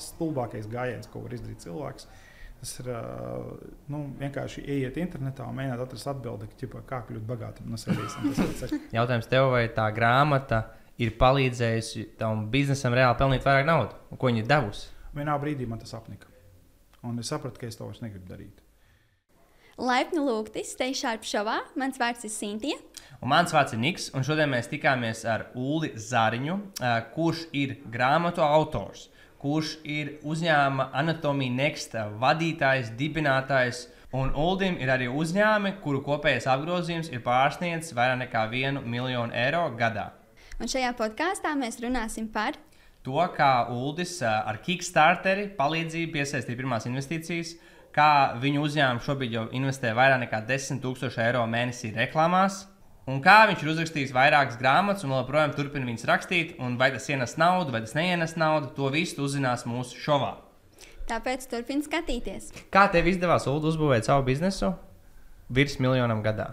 [0.00, 2.08] stulbākais gājiens, ko var izdarīt cilvēks.
[2.56, 2.88] Tas ir
[3.92, 8.16] nu, vienkārši ieiet internetā un mēģināt atrast atbildi, ķipa, kā kļūt bagātam no sevis.
[8.96, 10.62] Jautājums tev, vai tā grāmata
[11.02, 14.88] ir palīdzējusi tam biznesam reāli pelnīt vairāk naudas, ko viņi ir devusi?
[15.16, 16.32] Vienā brīdī man tas apnika.
[17.06, 18.62] Un es sapratu, ka es to vairs negribu darīt.
[19.76, 21.58] Laipni lūgti Steišāra šovā.
[21.76, 22.80] Mans vārds ir Sintīna.
[23.20, 26.56] Un mans vārds ir Niks, un šodien mēs tikāmies ar Ulu Zariņu,
[27.12, 29.10] kurš ir grāmatu autors
[29.42, 33.86] kurš ir uzņēmuma Anatomija Next vadītājs, dibinātājs.
[34.16, 39.66] Un Uldim ir arī uzņēmumi, kuru kopējais apgrozījums ir pārsniedzis vairāk nekā 1 miljonu eiro
[39.76, 40.12] gadā.
[40.56, 42.56] Un šajā podkāstā mēs runāsim par
[43.04, 47.56] to, kā Uldis ar Kickstarteri palīdzību piesaistīja pirmās investīcijas,
[47.96, 52.64] kā viņu uzņēmums šobrīd jau investē vairāk nekā 10 000 eiro mēnesī reklāmās,
[53.06, 57.06] Un kā viņš ir uzrakstījis vairākas grāmatas, un joprojām turpina viņas rakstīt, un vai tas
[57.06, 60.32] ienes naudu, vai tas neienes naudu, to visu uzzinās mūsu šovā.
[61.06, 62.50] Tāpēc turpiniet skatīties.
[62.74, 64.72] Kā tev izdevās Ulu uzbūvēt savu biznesu
[65.54, 66.48] virs miljonam gadā?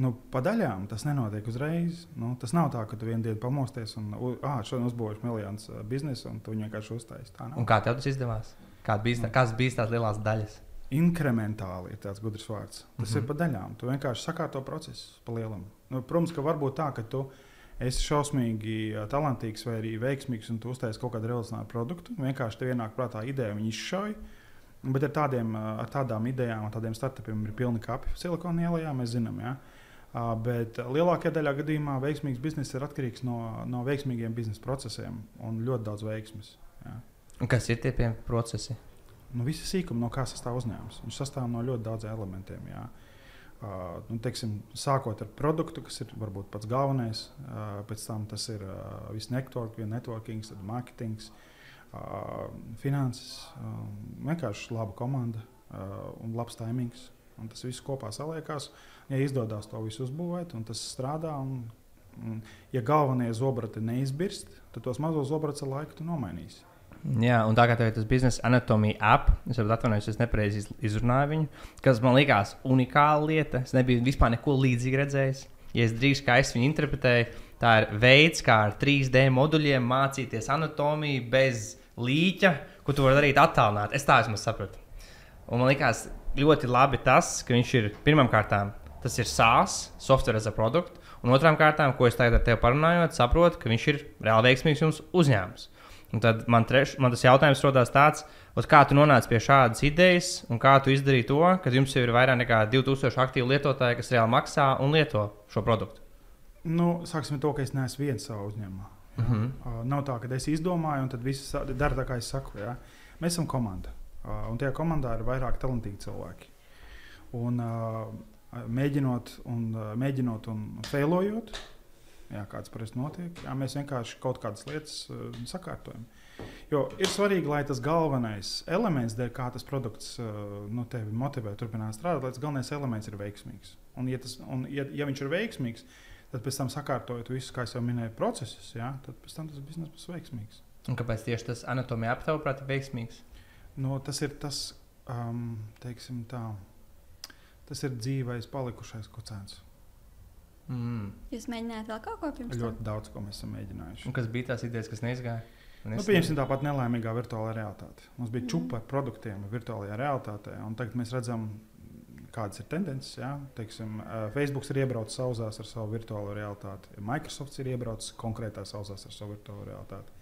[0.00, 2.06] Nu, pa daļām tas nenotiek uzreiz.
[2.16, 6.30] Nu, tas nav tā, ka tu vienā dienā pamosties un ah, šodien uzbūvēsi miljonus biznesu,
[6.32, 7.36] un tu vienkārši uztaisīsi.
[7.68, 8.54] Kā tev tas izdevās?
[8.86, 10.56] Kāda bija, tā, bija tās lielās daļas?
[10.92, 12.82] Inkrementāli ir tāds gudrs vārds.
[12.96, 13.20] Tas mm -hmm.
[13.20, 13.76] ir pa daļām.
[13.76, 15.64] Tu vienkārši sakārto procesu pa lielam.
[15.92, 17.26] Nu, protams, ka var būt tā, ka tu
[17.82, 18.76] esi šausmīgi
[19.12, 22.14] talantīgs vai arī veiksmīgs un tu uztaisīji kaut kādu revolucionāru produktu.
[22.20, 24.14] Vienkārši tev ienāk prātā ideja, viņi izšauj.
[24.82, 28.16] Bet ar, tādiem, ar tādām idejām, tādiem startupiem ir pilni kapi.
[28.18, 29.38] Silikona ielā mēs zinām.
[29.44, 29.56] Ja?
[30.12, 33.36] Uh, bet lielākajā daļā gadījumā veiksmīgs bizness ir atkarīgs no,
[33.70, 36.56] no veiksmīgiem biznesa procesiem un ļoti daudz veiksmes.
[36.84, 36.96] Ja?
[37.48, 38.76] Kas ir tie procesi?
[39.32, 41.00] nu, visi sīkumi, no kā sastāv uzņēmums.
[41.06, 42.66] Viņš sastāv no ļoti daudziem elementiem.
[42.68, 42.82] Jā.
[42.84, 43.01] Uh,
[44.08, 47.28] nu, teiksim, sākot ar produktu, kas ir varbūt pats galvenais,
[47.86, 48.64] pēc tam tas ir
[49.14, 51.52] viss network, networking, marketings, uh,
[52.80, 53.48] finanses,
[54.24, 55.42] vienkārši laba komanda
[56.22, 57.10] un labs timings.
[57.40, 58.70] Un tas viss kopā saliekās.
[59.10, 61.64] Ja izdodas to visu uzbūvēt, un tas strādā, un,
[62.22, 62.42] un
[62.72, 66.62] ja galvenie zobrati neizbirst, tad tos mazos zobratus ar laiku nomainīsi.
[67.02, 71.32] Jā, un tā kā tev ir tas biznesa anatomija app, es atvainojos, es nepareizi izrunāju
[71.32, 71.48] viņu,
[71.82, 73.64] kas man likās unikāla lieta.
[73.66, 75.40] Es nebiju vispār neko līdzīgu redzējis.
[75.74, 77.26] Ja es drīz kā es viņu interpretēju,
[77.58, 82.54] tā ir veids, kā ar 3D moduļiem mācīties anatomiju bez līķa,
[82.86, 83.98] ko tu vari darīt attālināti.
[83.98, 84.78] Es tā esmu sapratu.
[85.50, 86.06] Un man liekas
[86.38, 91.02] ļoti labi tas, ka viņš ir pirmām kārtām, tas ir SaaS, software as a product,
[91.26, 95.02] un otrām kārtām, ko es tagad ar tevi parunājot, saprotu, ka viņš ir reāli veiksmīgs
[95.10, 95.71] uzņēmums.
[96.12, 98.26] Un tad man, treš, man tas jautājums rodas tāds,
[98.68, 102.12] kā tu nonāci pie šādas idejas, un kā tu izdarīji to, ka jums jau ir
[102.12, 106.02] vairāk nekā 2000 aktīvu lietotāju, kas reāli maksā un lieto šo produktu?
[106.68, 108.90] Nu, sāksim ar to, ka es neesmu viens savā uzņēmumā.
[109.12, 109.48] Uh -huh.
[109.64, 112.58] uh, nav tā, ka es izdomāju, un tad viss dara tā, kā es saku.
[112.58, 112.76] Ja?
[113.20, 113.88] Mēs esam komanda,
[114.24, 116.46] uh, un tajā komandā ir vairāk talantīgi cilvēki.
[117.32, 118.14] Un, uh,
[118.68, 121.60] mēģinot un, uh, mēģinot un failojot,
[122.32, 123.42] jā, kāds parasti notiek.
[123.44, 126.04] Jā, mēs vienkārši kaut kādas lietas uh, sakārtojam.
[126.72, 131.52] Jo ir svarīgi, lai tas galvenais elements, dēļ kā tas produkts uh, nu, tevi motivē
[131.60, 133.76] turpināt strādāt, lai tas galvenais elements ir veiksmīgs.
[134.00, 135.86] Un, ja, tas, un ja, ja viņš ir veiksmīgs,
[136.32, 139.92] tad pēc tam sakārtojot visus, kā jau minēju, procesus, jā, tad pēc tam tas biznesa
[139.92, 140.62] būs veiksmīgs.
[140.90, 143.20] Un kāpēc tieši tas anatomija aptaujā ir veiksmīgs?
[143.82, 144.72] Nu, tas ir tas,
[145.12, 146.40] um, teiksim, tā,
[147.68, 149.60] tas ir dzīvais, palikušais kocēns.
[150.72, 151.10] Mm.
[151.34, 152.62] Jūs mēģinājāt vēl kaut ko pirms tam?
[152.62, 154.06] Ļoti daudz, ko mēs esam mēģinājuši.
[154.08, 155.42] Un kas bija tās idejas, kas neizgāja?
[155.82, 158.06] Nu, pieņemsim tāpat nelaimīgā virtuālā realitāte.
[158.16, 158.50] Mums bija mm.
[158.52, 161.48] čupa ar produktiem virtuālajā realitātē, un tagad mēs redzam,
[162.32, 163.16] kādas ir tendences.
[163.18, 163.34] Ja?
[163.58, 164.00] Teiksim,
[164.36, 169.36] Facebook ir iebraucis sauzās ar savu virtuālo realitāti, Microsoft ir iebraucis konkrētā sauzās ar savu
[169.36, 170.21] virtuālo realitāti.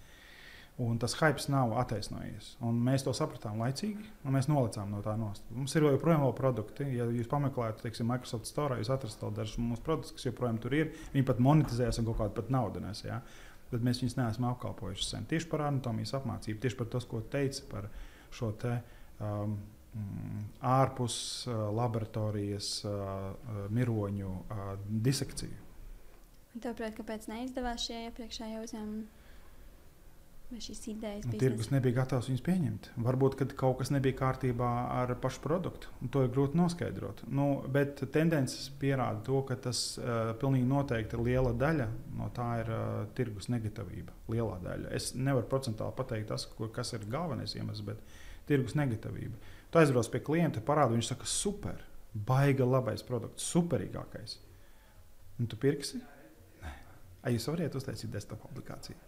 [0.80, 2.54] Un tas hype nav attaisnojies.
[2.64, 5.44] Un mēs to sapratām laicīgi, un mēs nolicām no tā nost.
[5.52, 6.86] Mums ir joprojām vēl produkti.
[6.96, 10.94] Ja jūs pameklējat, teiksim, Microsoft Store, jūs atrastat dažus mūsu produktus, kas joprojām tur ir.
[11.12, 13.04] Viņi pat monetizējas un kaut kādu pat naudu nes.
[13.04, 13.20] Ja?
[13.68, 15.28] Bet mēs viņus neesam apkalpojuši sen.
[15.28, 17.92] Tieši par anatomijas apmācību, tieši par to, ko teica par
[18.32, 18.78] šo te,
[19.20, 19.58] um,
[19.92, 25.66] mm, ārpus uh, laboratorijas uh, miroņu uh, disekciju.
[26.60, 29.19] Tāpēc, kāpēc neizdevās šie iepriekšējie uzņēmumi?
[30.50, 32.88] Vai šīs idejas nu, tirgus nebija gatavs viņus pieņemt.
[33.06, 35.92] Varbūt kaut kas nebija kārtībā ar pašu produktu.
[36.10, 37.22] To ir grūti noskaidrot.
[37.30, 41.86] Nu, bet tendences pierāda to, ka tas uh, pilnīgi noteikti liela daļa
[42.18, 44.16] no tā ir uh, tirgus negatīvība.
[44.34, 44.90] Lielā daļa.
[44.98, 48.02] Es nevaru procentuāli pateikt, tas, kur, kas ir galvenais iemesls, bet
[48.50, 49.38] tirgus negatīvība.
[49.70, 51.78] Tu aizbrauc pie klienta, parādi, viņš saka, super,
[52.10, 54.40] baiga labais produkts, superīgākais.
[55.38, 56.02] Un tu pirksi?
[56.64, 56.74] Nē,
[57.22, 58.98] Ai, jūs varat uztaisīt desktop aplikāciju.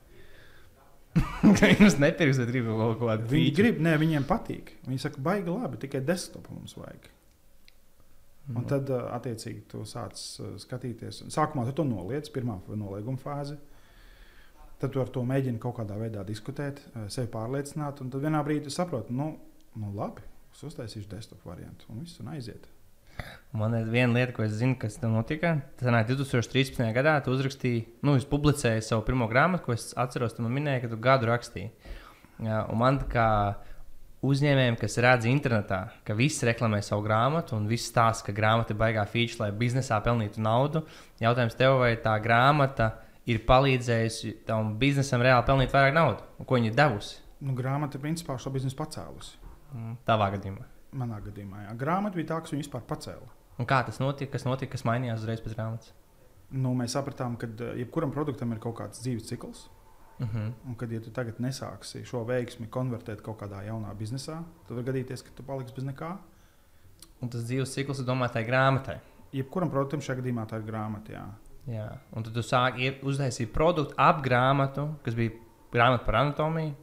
[1.42, 3.26] Viņus nepirks, bet grib kaut ko tādu.
[3.32, 4.72] Viņi grib, ne, viņiem patīk.
[4.86, 7.10] Viņi saka, baigi labi, tikai desktopu mums vajag.
[8.52, 10.18] Un tad, uh, attiecīgi, tu sāc
[10.64, 11.22] skatīties.
[11.30, 13.58] Sākumā tu to noliec, pirmā nolieguma fāze.
[14.82, 16.80] Tad tu ar to mēģini kaut kādā veidā diskutēt,
[17.12, 18.02] sevi pārliecināt.
[18.02, 19.28] Un tad vienā brīdī tu saproti, nu,
[19.78, 22.66] nu labi, es uztaisīšu desktopu variantu un viss un aiziet.
[23.52, 25.58] Man ir viena lieta, ko es zinu, kas tam notika.
[25.76, 26.80] Tas nāk 2013.
[26.96, 27.18] gadā.
[27.20, 30.32] Tu uzrakstīji, nu, es publicēju savu pirmo grāmatu, ko es atceros.
[30.36, 31.68] Tu man minēji, ka tu gadu rakstīji.
[32.42, 33.28] Jā, un man kā
[34.24, 38.80] uzņēmējiem, kas redz internetā, ka visi reklamē savu grāmatu un viss stāsta, ka grāmata ir
[38.80, 40.86] baigā feature, lai biznesā pelnītu naudu.
[41.20, 42.94] Jautājums tev, vai tā grāmata
[43.28, 47.18] ir palīdzējusi tam biznesam reāli pelnīt vairāk naudas, ko viņa devusi?
[47.42, 49.34] Nu, grāmata principā šo biznesu pacēlusi.
[49.74, 50.68] Mm, Tavā gadījumā.
[50.92, 51.74] Manā gadījumā, jā.
[51.80, 53.28] grāmata bija tā, kas viņu vispār pacēla.
[53.60, 54.34] Un kā tas notika?
[54.34, 55.92] Kas notika, kas mainījās uzreiz pēc grāmatas?
[56.52, 59.68] Nu, mēs sapratām, ka uh, jebkuram produktam ir kaut kāds dzīves cikls.
[60.18, 60.52] Uh -huh.
[60.68, 64.84] Un, kad ja tu tagad nesāksi šo veiksmi konvertēt kaut kādā jaunā biznesā, tad var
[64.84, 66.16] gadīties, ka tu paliksi bez nekā.
[67.22, 68.98] Un tas dzīves cikls, es domāju, tai grāmatai.
[69.32, 71.12] Jebkuram produktam šajā gadījumā tā ir grāmata.
[71.12, 71.26] Jā.
[71.66, 71.98] Jā.
[72.12, 75.30] Un tad tu sāki uztaisīt produktu ap grāmatu, kas bija
[75.72, 76.74] grāmata par anatomiju.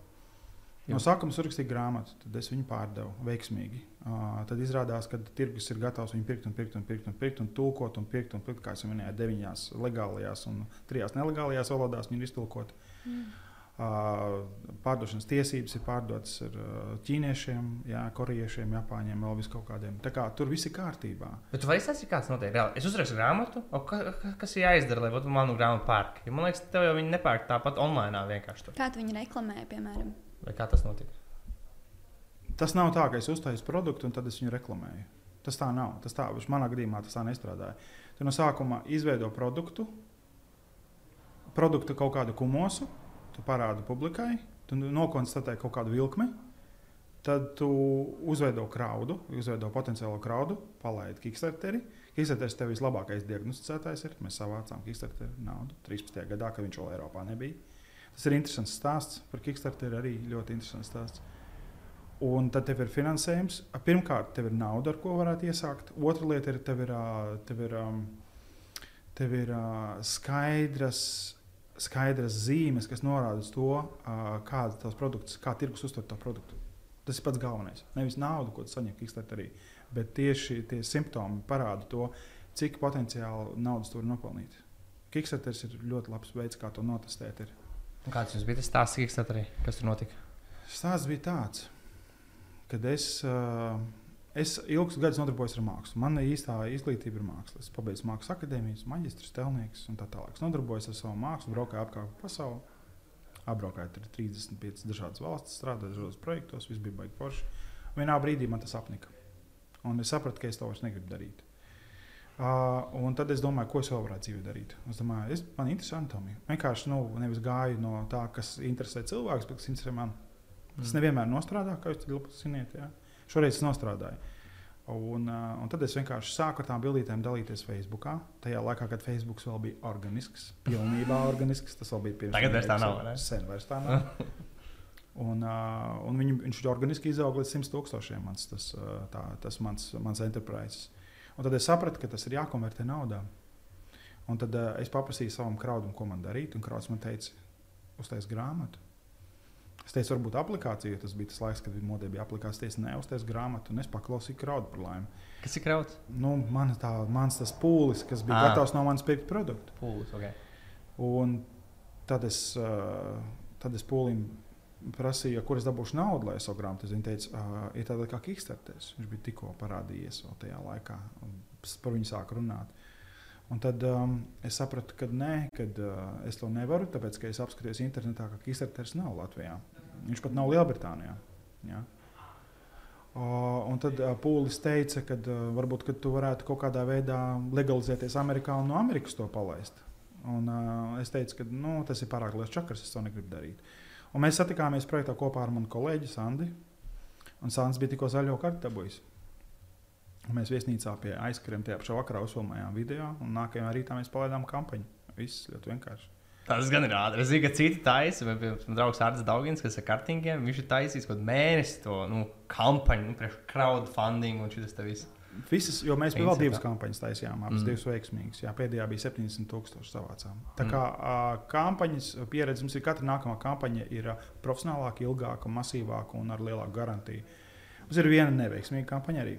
[0.87, 3.83] No sākuma es uzrakstīju grāmatu, tad es viņu pārdevu veiksmīgi.
[3.99, 7.41] Uh, tad izrādās, ka tirgus ir gatavs viņu pirkt un pirkt un pirkt un, pirkt,
[7.43, 12.07] un tulkot un pirkt un pirkt, kā jau minēju, deviņās legālajās un trijās nelegālajās valodās
[12.07, 12.77] viņi ir iztulkoti.
[13.03, 13.25] Mm.
[13.79, 14.47] Uh,
[14.83, 16.55] pārdošanas tiesības ir pārdotas ar
[17.07, 20.01] ķīniešiem, jā, korejiešiem, japāņiem, vēl vis kaut kādiem.
[20.03, 21.29] Tā kā tur viss ir kārtībā.
[21.51, 22.55] Bet tu vari izstāstīt, kāds notiek.
[22.55, 22.75] Reāli.
[22.79, 26.23] Es uzrakstu grāmatu, o, ka, ka, kas ir jāizdara, lai būtu manu grāmatu pērk.
[26.27, 28.67] Jo, man liekas, tev jau viņi nepērk tāpat online vienkārši.
[28.67, 28.79] Tur.
[28.79, 30.11] Kā tu viņu reklamēji, piemēram?
[30.43, 31.18] Vai kā tas notika?
[32.59, 35.05] Tas nav tā, ka es uztaisu produktu un tad es viņu reklamēju.
[35.45, 35.95] Tas tā nav.
[36.03, 37.77] Tas tā, manā gadījumā tas tā nestrādāja.
[38.17, 39.85] Tu no sākuma izveido produktu,
[41.55, 42.89] produktu kaut kādu kumosu,
[43.35, 44.33] tu parādi publikai,
[44.67, 46.27] tu nokonstatē kaut kādu vilkli,
[47.23, 47.69] tad tu
[48.27, 51.81] uzveido kraudu, uzveido potenciālo kraudu, palaidi Kickstarteri.
[52.15, 54.19] Kickstarteris tev vislabākais diagnosticētājs ir.
[54.23, 56.25] Mēs savācām Kickstarter naudu 13.
[56.33, 57.55] gadā, kad viņš vēl Eiropā nebija.
[58.15, 61.23] Tas ir interesants stāsts par Kickstarter, arī ļoti interesants stāsts.
[62.25, 63.61] Un tad tev ir finansējums.
[63.85, 65.93] Pirmkārt, tev ir nauda, ar ko varētu iesākt.
[65.95, 66.91] Otra lieta ir, tev ir,
[67.47, 67.75] tev ir,
[69.15, 69.53] tev ir
[70.03, 71.01] skaidras,
[71.79, 73.69] skaidras zīmes, kas norāda uz to,
[74.49, 76.59] kāds ir tavs produkts, kā tirgus uztver to produktu.
[77.07, 77.85] Tas ir pats galvenais.
[77.95, 79.47] Nevis nauda, ko tu saņem Kickstarterī,
[79.95, 82.11] bet tieši tie simptomi parāda to,
[82.59, 84.59] cik potenciāli naudas tur nopelnīt.
[85.13, 87.39] Kickstarters ir ļoti labs veids, kā to notestēt.
[87.47, 87.55] Ir.
[88.11, 89.47] Kāds jums bija tas stāsts, Kickstarterī?
[89.65, 90.25] kas tur notika?
[90.69, 91.65] Stāsts bija tāds,
[92.69, 93.05] ka es,
[94.37, 96.01] es ilgus gadus nodarbojos ar mākslu.
[96.03, 97.63] Man īstā izglītība ir māksla.
[97.63, 100.35] Es pabeidzu mākslas akadēmijas, maģistrs, telnieks un tā tālāk.
[100.37, 102.61] Es nodarbojos ar savu mākslu, braukāju apkārt pa pasauli.
[103.49, 107.45] Apbraukāju tur 35 dažādas valstis, strādāju dažādos projektos, viss bija baigi forši.
[107.97, 109.09] Vienā brīdī man tas apnika.
[109.89, 111.41] Un es sapratu, ka es to vairs negribu darīt.
[112.39, 114.73] Uh, un tad es domāju, ko es vēl varētu dzīvē darīt.
[114.87, 116.37] Es domāju, es, man interesē anatomija.
[116.47, 120.28] Vienkārši nu, nevis gāju no tā, kas interesē cilvēks, bet kas interesē mani.
[120.79, 122.75] Tas nevienmēr nostrādā, kā jūs to zināt.
[123.29, 124.17] Šoreiz tas nostrādāja.
[124.89, 128.07] Un, uh, un tad es vienkārši sāku ar tām bildītēm dalīties Facebook.
[128.41, 132.69] Tajā laikā, kad Facebook vēl bija organisks, pilnībā organisks, tas vēl bija pirms Tagad vairs
[132.71, 133.01] tā nav?
[133.21, 134.07] Sen vairs tā nav.
[135.19, 138.21] Un, uh, un viņu, viņš organiski izauga līdz 100 tūkstošiem.
[138.23, 140.87] Mans, tas, uh, tā, tas mans, mans enterprise.
[141.35, 143.19] Un tad es sapratu, ka tas ir jākonvertē naudā.
[144.31, 146.55] Un tad uh, es paprasīju savam kraudam, ko man darīt.
[146.55, 147.35] Un krauds man teica,
[147.99, 148.79] uztais grāmatu.
[149.89, 152.67] Es teicu, varbūt aplikācija, tas bija tas laiks, kad modē bija aplikācija.
[152.69, 155.23] Es teicu, neuztais grāmatu, un es paklausīju kraudu par laimi.
[155.41, 155.95] Kas ir krauts?
[156.13, 158.51] Nu, man tā, mans tas pūlis, kas bija Ā.
[158.51, 159.73] gatavs no manis pirkt produktu.
[159.79, 160.11] Pūlis.
[160.13, 160.29] Okay.
[161.01, 161.39] Un
[162.05, 162.37] tad es,
[163.63, 164.27] tad es pūlim
[164.95, 166.87] prasīju, kur es dabūšu naudu, lai es savu grāmatu.
[166.89, 168.93] Viņš teica, uh, ir tāda kā Kickstarters.
[168.99, 171.33] Viņš bija tikko parādījies vēl tajā laikā, un
[171.83, 172.77] par viņu sāku runāt.
[173.49, 177.41] Un tad um, es sapratu, ka nē, kad, uh, es to nevaru, tāpēc ka es
[177.41, 179.57] apskatījos internetā, ka Kickstarters nav Latvijā.
[180.07, 181.15] Viņš pat nav Lielbritānijā.
[181.67, 181.83] Ja?
[183.19, 187.17] Uh, un tad uh, Pūlis teica, ka uh, varbūt ka tu varētu kaut kādā veidā
[187.57, 189.81] legalizēties Amerikā un no Amerikas to palaist.
[190.29, 193.63] Un, uh, es teicu, ka nu, tas ir pārāk liels čakars, es to negribu darīt.
[194.13, 196.47] Un mēs satikāmies projektā kopā ar manu kolēģi Sandi.
[197.43, 199.01] Un Sandis bija tikko zaļo kartu dabūjis.
[200.35, 204.85] Mēs viesnīcā pie aizkariem tajā pašā vakarā uzfilmējām video, un nākamajā rītā mēs palaidām kampaņu.
[205.17, 206.18] Viss ļoti vienkārši.
[206.49, 207.21] Tas gan ir ātri.
[207.23, 210.67] Es zinu, ka citi taisa, vai piemēram, draugs Arts Daugins, kas ir kartingiem, viņš ir
[210.71, 215.07] taisījis kaut mēnesi to nu, kampaņu, nu, crowdfunding un šis te viss.
[215.51, 217.61] Visas, jo mēs vēl divas kampaņas taisījām, abas Mm.
[217.61, 217.67] mm.
[217.69, 218.39] divas veiksmīgas.
[218.43, 220.39] Jā, pēdējā bija 70,000 savācām.
[220.57, 220.71] Tā Mm.
[220.73, 226.31] kā uh, kampaņas pieredze mums ir katra nākamā kampaņa ir uh, profesionālāka, ilgāka, masīvāka un
[226.31, 227.23] ar lielāku garantiju.
[227.85, 229.37] Mums ir viena neveiksmīga kampaņa arī.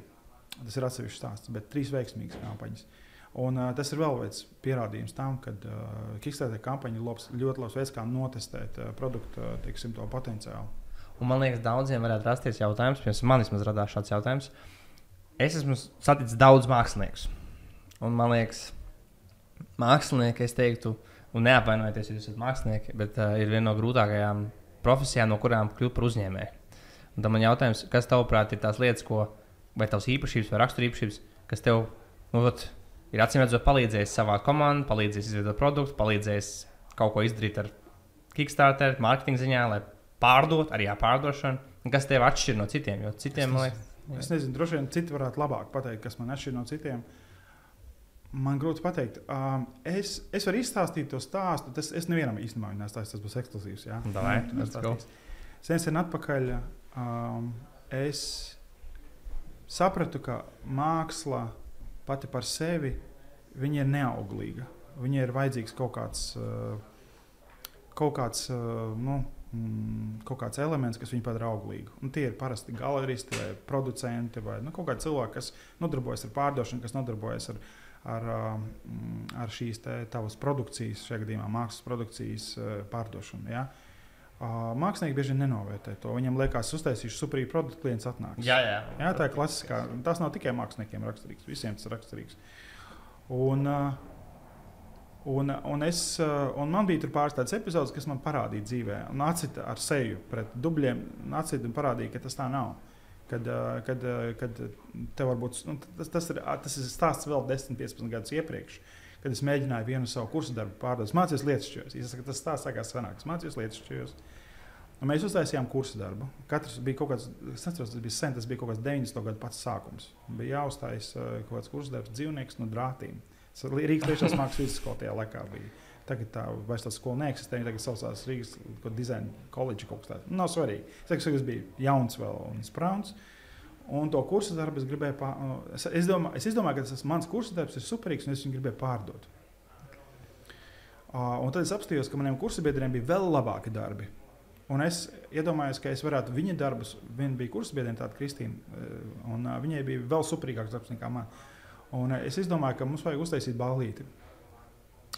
[0.62, 2.86] Tas ir atsevišķs stāsts, bet trīs veiksmīgas kampaņas.
[3.38, 5.82] Un, uh, tas ir vēl viens pierādījums tam, ka uh,
[6.22, 10.66] Kickstarter kampaņa ir labs, ļoti labs veids, kā notestēt uh, produktu teiksim, potenciālu.
[11.20, 14.50] Un man liekas, daudziem varētu rasties jautājums, piemēram, man vismaz radās šāds jautājums.
[15.40, 17.28] Es esmu saticis daudz māksliniekus.
[18.02, 18.70] Un man liekas,
[19.80, 20.96] mākslinieki, es teiktu,
[21.36, 24.48] un neapvainojieties, ja jūs esat mākslinieki, bet uh, ir viena no grūtākajām
[24.82, 26.58] profesijām, no kurām kļūt par uzņēmēju.
[27.14, 29.26] Un tad man jautājums, kas tavuprāt ir tās lietas, ko,
[29.78, 31.20] vai tavs īpašības vai raksturīpašības,
[31.50, 31.84] kas tev
[32.32, 32.64] nu, vat,
[33.14, 36.50] ir acīm redzot palīdzējis savā komandā, palīdzējis izveidot produktu, palīdzējis
[36.98, 37.70] kaut ko izdarīt ar
[38.36, 39.80] Kickstarter, mārketinga ziņā, lai
[40.22, 41.66] pārdot, arī pārdošanu.
[41.84, 43.06] Un Kas tev atšķir no citiem?
[43.06, 46.56] Jo citiem, man liekas, Es nezinu, droši vien citi varētu labāk pateikt, kas man atšķiras
[46.56, 47.02] no citiem.
[48.46, 49.20] Man grūti pateikt.
[49.30, 51.72] Um, es, es varu izstāstīt to stāstu.
[51.74, 53.86] Tas, es nevienam īstenībā nestāstīju, tas būs ekskluzīvs.
[53.90, 54.24] Jā, go.
[54.58, 55.18] nestāstīšu.
[55.66, 57.50] Sen sen atpakaļ um,
[57.94, 58.22] es
[59.70, 61.48] sapratu, ka māksla
[62.10, 62.92] pati par sevi
[63.60, 64.68] viņa ir neauglīga.
[65.00, 66.74] Viņai ir vajadzīgs kaut kāds, uh,
[67.98, 69.20] kaut kāds uh, nu,
[69.54, 71.94] mm, kaut kāds elements, kas viņu padara auglīgu.
[72.02, 75.52] Un tie ir parasti galeristi vai producenti vai nu, kaut kādi cilvēki, kas
[75.82, 77.62] nodarbojas ar pārdošanu, kas nodarbojas ar,
[78.16, 78.66] ar, um,
[79.40, 79.80] ar šīs
[80.12, 82.50] tavas produkcijas, šajā gadījumā mākslas produkcijas
[82.92, 83.54] pārdošanu.
[83.54, 83.68] Ja?
[83.70, 83.86] Uh,
[84.40, 86.14] mākslinieki bieži nenovērtē to.
[86.16, 88.40] Viņam liekas, uztaisīšu superīgu produktu, klients atnāks.
[88.46, 88.78] Jā, jā.
[88.96, 89.82] Jā, tā ir klasiskā.
[90.06, 92.38] Tas nav tikai māksliniekiem raksturīgs, visiem tas ir raksturīgs.
[93.36, 93.68] Un,
[95.28, 96.00] un, un, es,
[96.56, 100.56] un man bija pāris tādas epizodes, kas man parādīja dzīvē, un atcita ar seju pret
[100.56, 102.78] dubļiem, un atcita un parādīja, ka tas tā nav.
[103.30, 103.46] Kad,
[103.86, 104.02] kad,
[104.40, 104.56] kad
[105.14, 108.80] tev varbūt nu, tas, tas, ir, tas ir stāsts vēl 10, 15 gadus iepriekš.
[109.20, 112.90] Kad es mēģināju vienu savu kursu darbu pārdot, mācījos lietas, es saku, tas stāsts sākās
[112.96, 114.16] senāk, mācījos lietas.
[115.00, 116.26] Un mēs uztaisījām kursu darbu.
[116.48, 119.22] Katrs bija kaut kāds, es neatceros, tas bija sen, tas bija kaut kāds 90.
[119.30, 120.10] gadu pats sākums.
[120.28, 123.22] Bija jāuztais uh, kaut kāds kursu darbs, dzīvnieks no drātīm.
[123.54, 125.72] Tas Rīgas tiešām mākslinieks vidusskola tajā laikā bija.
[126.10, 127.56] Tagad tā vairs tā skola neeksistē.
[127.56, 128.52] Viņa tagad saucās Rīgas
[128.98, 130.28] dizaina koledža kaut kas tāds.
[130.28, 130.84] Nu, nav svarīgi.
[131.00, 133.14] Es teiktu, ka es biju jauns vēl un sprāns.
[133.90, 135.74] Un to kursu darbu es gribēju pārdot.
[135.74, 138.58] Es, es, domā, es izdomāju, ka tas mans kursu darbs ir superīgs un es viņu
[138.58, 139.28] gribēju pārdot.
[141.10, 144.06] Uh, un tad es apstājos, ka maniem kursabiedriem bija vēl labāki darbi.
[144.70, 149.00] Un es iedomājos, ka es varētu viņa darbus, viņa bija kursabiedriem, tāda Kristīna, uh,
[149.34, 151.26] un uh, viņai bija vēl superīgāks darbs nekā man.
[151.96, 154.06] Un uh, es izdomāju, ka mums vajag uztaisīt balīti.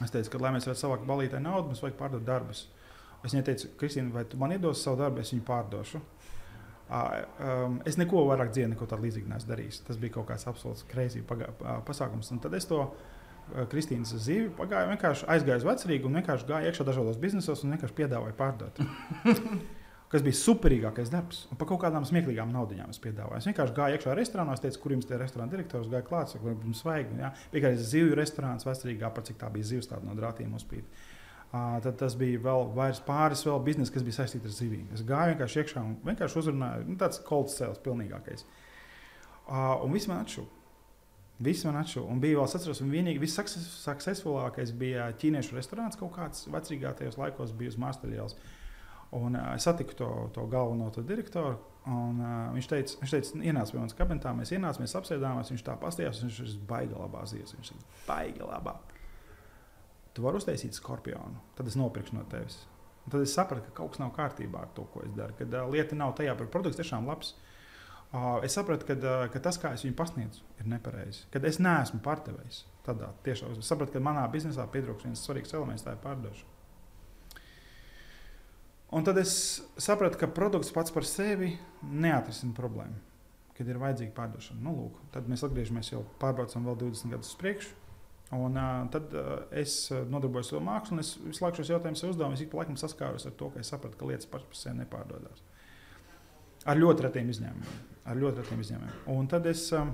[0.01, 2.65] Es teicu, ka, lai mēs varētu savākt balītē naudu, mums vajag pārdot darbus.
[3.21, 6.01] Es viņai teicu, Kristīna, vai tu man iedos savu darbu, es viņu pārdošu.
[6.93, 9.83] Um, es neko vairāk dzīvē, neko tādu līdzīgu neesmu darījis.
[9.87, 12.33] Tas bija kaut kāds absolūts kreisī pasākums.
[12.35, 13.12] Un tad es to uh,
[13.73, 17.97] Kristīnas zīvi pagāju, vienkārši aizgāju uz vecrīgu un vienkārši gāju iekšā dažādos biznesos un vienkārši
[18.01, 18.83] piedāvāju pārdot.
[20.13, 21.47] Kas bija superīgākais darbs.
[21.49, 23.39] Un par kaut kādām smieklīgām naudaiņām es piedāvāju.
[23.41, 26.53] Es vienkārši gāju iekšā restorānā, es teicu, kur jums ir restorāna direktors, gāju klāt, kur
[26.53, 27.15] jums vajag.
[27.17, 27.31] Ja?
[27.57, 30.85] Arī zivju restorāns vecrīgā, par cik tā bija zivs tāda no drātiem uzpīt.
[31.53, 32.71] Uh, tad tas bija vēl
[33.09, 34.87] pāris vēl biznesa, kas bija saistīts ar zivīm.
[34.93, 38.45] Es gāju vienkārši iekšā un vienkārši uzrunāju, nu, tāds kolds cēlis, pilnīgākais.
[39.49, 40.62] Uh, un viss man atšuva.
[41.43, 42.07] Viss man atšuva.
[42.13, 43.39] Un bija vēl, es atceros, un vienīgi viss
[43.83, 48.37] successfulākais bija ķīniešu restorāns kaut kāds vecrīgā tajos laikos, bija uz Māsterļielas.
[49.19, 51.59] Un uh, es satiku to, to galveno to direktoru.
[51.91, 55.53] Un, uh, viņš teica, viņš teica ienāc pie manas kabinetā, mēs ienācām, mēs apsēdāmies.
[55.53, 57.55] Viņš tā pastījās, viņš ir baigi labā zies.
[57.57, 58.77] Viņš ir baigi labā.
[60.13, 62.61] Tu vari uztaisīt skorpionu, tad es nopirkšu no tevis.
[63.03, 65.35] Un tad es sapratu, ka kaut kas nav kārtībā ar to, ko es daru.
[65.41, 67.35] Kad uh, lieta nav tajā, ka produkts tiešām labs.
[67.35, 67.49] Uh,
[68.45, 68.97] es sapratu, ka,
[69.33, 71.25] ka tas, kā es viņu pasniedzu, ir nepareizi.
[71.33, 75.85] Kad es neesmu pārdevējs, tad tiešām es sapratu, ka manā biznesā pietrūkst viens svarīgs elements,
[75.87, 76.51] tā ir pārdošana.
[78.93, 82.99] Un tad es sapratu, ka produkts pats par sevi neatrisina problēmu.
[83.57, 87.39] Kad ir vajadzīga pārdošana, nu, lūk, tad mēs atgriežamies jau pārbraucam vēl 20 gadus uz
[87.41, 87.79] priekšu.
[88.33, 89.79] Un, uh, tad uh, es
[90.09, 92.37] nodarbojos ar mākslu, un es visu laiku šos jautājumus uzdevu.
[92.37, 95.41] Es ik pa laikam saskāros ar to, ka es sapratu, ka lietas sevi nepārdodas.
[96.69, 97.92] Ar ļoti retiem izņēmumiem.
[98.09, 99.03] Ar ļoti retiem izņēmumiem.
[99.15, 99.93] Un tad es, um,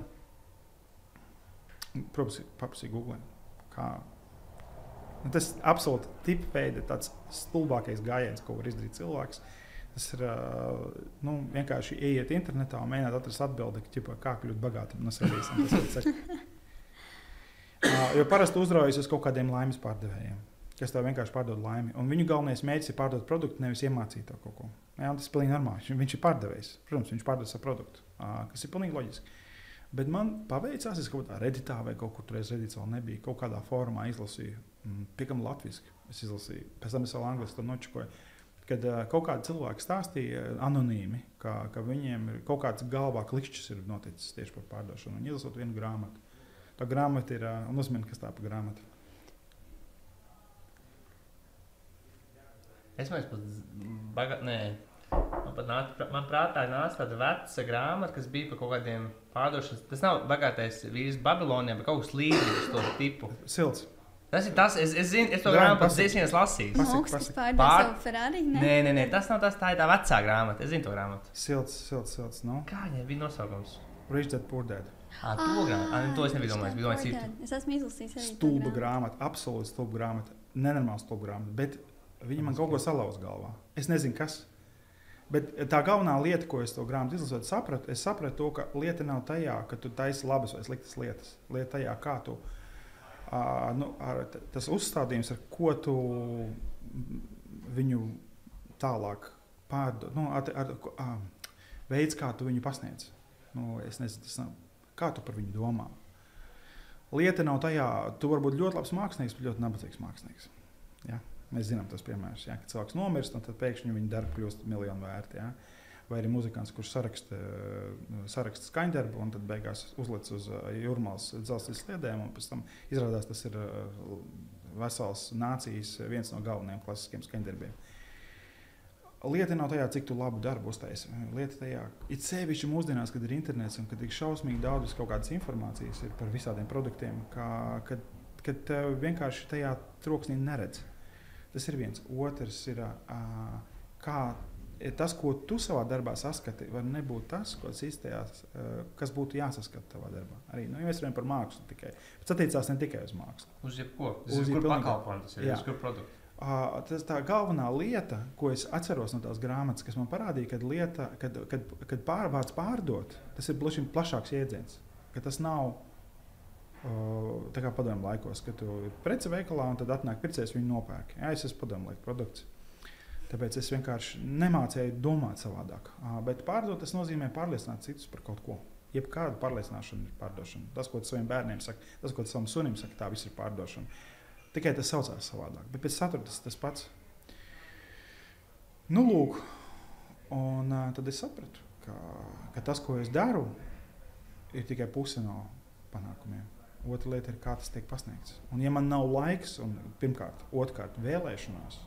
[2.15, 3.19] protams, paprasīju Google.
[3.73, 3.89] Kā,
[5.23, 7.13] nu, tas ir absolūti tipveida, tāds
[7.43, 9.43] stulbākais gājiens, ko var izdarīt cilvēks.
[9.93, 10.85] Tas ir uh,
[11.25, 15.51] nu, vienkārši ieiet internetā un mēģināt atrast atbildi, ķipa, kā kļūt bagātam no sevis.
[17.79, 20.35] Uh, jo parasti uzraujas uz kaut kādiem laimes pārdevējiem,
[20.75, 21.93] kas tev vienkārši pārdod laimi.
[21.95, 24.67] Un viņu galvenais mērķis ir pārdot produktu, nevis iemācīt to kaut ko.
[24.99, 25.97] Jā, tas ir pilnīgi normāli.
[26.01, 26.71] Viņš ir pārdevējs.
[26.89, 29.37] Protams, viņš pārdod savu produktu, kas ir pilnīgi loģiski.
[29.95, 33.21] Bet man paveicās, es kaut kādā redītā vai kaut kur tur redīts vēl nebija.
[33.25, 35.95] Kaut kādā formā izlasīju, mm, piekam latviešu.
[36.11, 38.09] Es izlasīju, pēc tam es vēl angļuiski nočakoju.
[38.69, 43.81] Kad kaut kādi cilvēki stāstīja anonīmi, ka, ka viņiem ir kaut kāds galvā klikšķis ir
[43.89, 45.17] noticis tieši par pārdošanu.
[45.17, 46.21] Un izlasot vienu grāmatu.
[46.77, 48.85] Tā grāmata ir, un uzmini, kas tā pa grāmatu.
[52.99, 54.37] Es domāju, ka baga...
[54.45, 54.59] Nē.
[55.11, 59.85] Man pat nāca, man prātā nāca tāda veca grāmata, kas bija par kaut kādiem pārdošanas.
[59.89, 63.31] Tas nav bagātais vīrs Babilonijā, bet kaut kas līdzīgs to tipu.
[63.49, 63.87] Silts.
[64.29, 66.05] Tas ir tas, es, es zinu, es to grāmatu pasaki.
[66.05, 66.73] dziesmās lasīju.
[66.77, 67.33] Mākslinieks pasaki.
[67.39, 68.41] pārdeva Pār- savu Ferrari.
[68.45, 68.59] Ne?
[68.61, 70.61] Nē, nē, nē, tas nav tas, tā ir tā vecā grāmata.
[70.61, 71.31] Es zinu to grāmatu.
[71.33, 72.43] Silts, silts, silts.
[72.45, 73.79] Nu, Kā viņai bija nosaukums?
[74.13, 74.85] Rich Dad Poor Dad.
[75.23, 76.13] Ah, to grāmatu.
[76.19, 77.43] To es nebiju domājis, biju domājis citu.
[77.47, 78.21] Es esmu izlasījis arī.
[78.21, 78.77] to Stulba grāmatu.
[78.77, 80.37] grāmata, absolūti stulba grāmata.
[80.55, 81.55] Nenormāla stulba grāmata.
[81.63, 81.79] Bet
[82.29, 83.49] viņi man kaut ko salauz galvā.
[83.75, 84.43] Es nezinu, kas.
[85.29, 89.05] Bet tā galvenā lieta, ko es to grāmatu izlasot, sapratu, es sapratu, to, ka lieta
[89.05, 91.35] nav tajā, ka tu taisi labas vai sliktas lietas.
[91.53, 92.37] Lieta tajā, kā tu.
[93.29, 95.93] Uh, nu, ar, tas uzstādījums, ar ko tu
[97.77, 98.01] viņu
[98.81, 99.29] tālāk
[99.69, 101.13] pārdod, nu, ar, ar, uh,
[101.91, 103.11] veids, kā tu viņu pasniedz.
[103.53, 104.53] Nu, es nezinu, tas nav.
[104.97, 105.85] Kā tu par viņu domā?
[107.13, 107.85] Lieta nav tajā,
[108.21, 110.49] tu vari būt ļoti labs mākslinieks, bet ļoti nabadzīgs mākslinieks.
[111.09, 111.21] Ja?
[111.55, 112.59] Mēs zinām tos piemērus, ja?
[112.61, 115.39] kad cilvēks nomirst, un tad pēkšņi viņa darbi kļūst miljonu vērti.
[115.41, 115.49] Ja?
[116.09, 117.37] Vai arī muzikants, kurš saraksta,
[118.29, 123.29] saraksta skaņdarbu un tad beigās uzliek uz uh, jūrmālas dzelzceļa sliedēm, un pēc tam izrādās
[123.29, 124.21] tas ir uh,
[124.77, 127.73] vesels nācijas viens no galvenajiem klasiskiem skaņdarbiem.
[129.29, 131.09] Lieta nav tajā, cik tu labu darbu uztaisi.
[131.35, 131.81] Lieta tajā,
[132.13, 136.31] it sevišķi mūsdienās, kad ir internets un kad ir šausmīgi daudz kaut kādas informācijas par
[136.31, 137.49] visādiem produktiem, kā,
[137.89, 138.05] kad,
[138.45, 139.73] kad vienkārši tajā
[140.05, 140.85] troksnī neredz.
[141.53, 142.01] Tas ir viens.
[142.13, 143.57] Otrs ir, uh,
[144.03, 144.19] kā
[144.95, 150.39] tas, ko tu savā darbā saskati, var nebūt tas, uh, kas būtu jāsaskata tavā darbā.
[150.53, 151.91] Arī nu, mēs runājam par mākslu tikai.
[152.21, 153.57] Tas attiecās ne tikai uz mākslu.
[153.67, 154.13] Uz jebko.
[154.29, 155.49] Uz jebkuru pakalpojumu tas ir.
[155.49, 155.59] Jā.
[155.59, 156.15] Uz kuru produktu.
[156.39, 160.61] Uh, tas tā galvenā lieta, ko es atceros no tās grāmatas, kas man parādīja, kad,
[160.63, 164.79] lieta, kad, kad, kad pārvārds pārdot, tas ir plašāks jēdziens.
[165.19, 165.73] Tas nav
[166.83, 171.17] tā kā padomju laikos, kad tu ir preci veikalā un tad atnāk pircējs viņu nopērk.
[171.19, 172.45] Jā, es esmu padomju laika produkts.
[173.29, 175.91] Tāpēc es vienkārši nemācīju domāt savādāk.
[176.25, 178.57] Bet pārdot tas nozīmē pārliecināt citus par kaut ko.
[178.95, 180.71] Jebkāda pārliecināšana ir pārdošana.
[180.73, 183.35] Tas, ko tu saviem bērniem saki, tas, ko tu savam sunim saki, tā viss ir
[183.37, 183.99] pārdošana.
[184.55, 186.87] Tikai tas saucās savādāk, bet pēc satura tas tas pats.
[188.89, 189.37] Nu, lūk,
[190.33, 191.93] un tad es sapratu, ka,
[192.55, 193.43] ka tas, ko es daru,
[194.57, 195.43] ir tikai puse no
[195.93, 196.58] panākumiem.
[196.87, 198.37] Otra lieta ir, kā tas tiek pasniegts.
[198.53, 201.81] Un, ja man nav laiks, un pirmkārt, otrkārt, vēlēšanās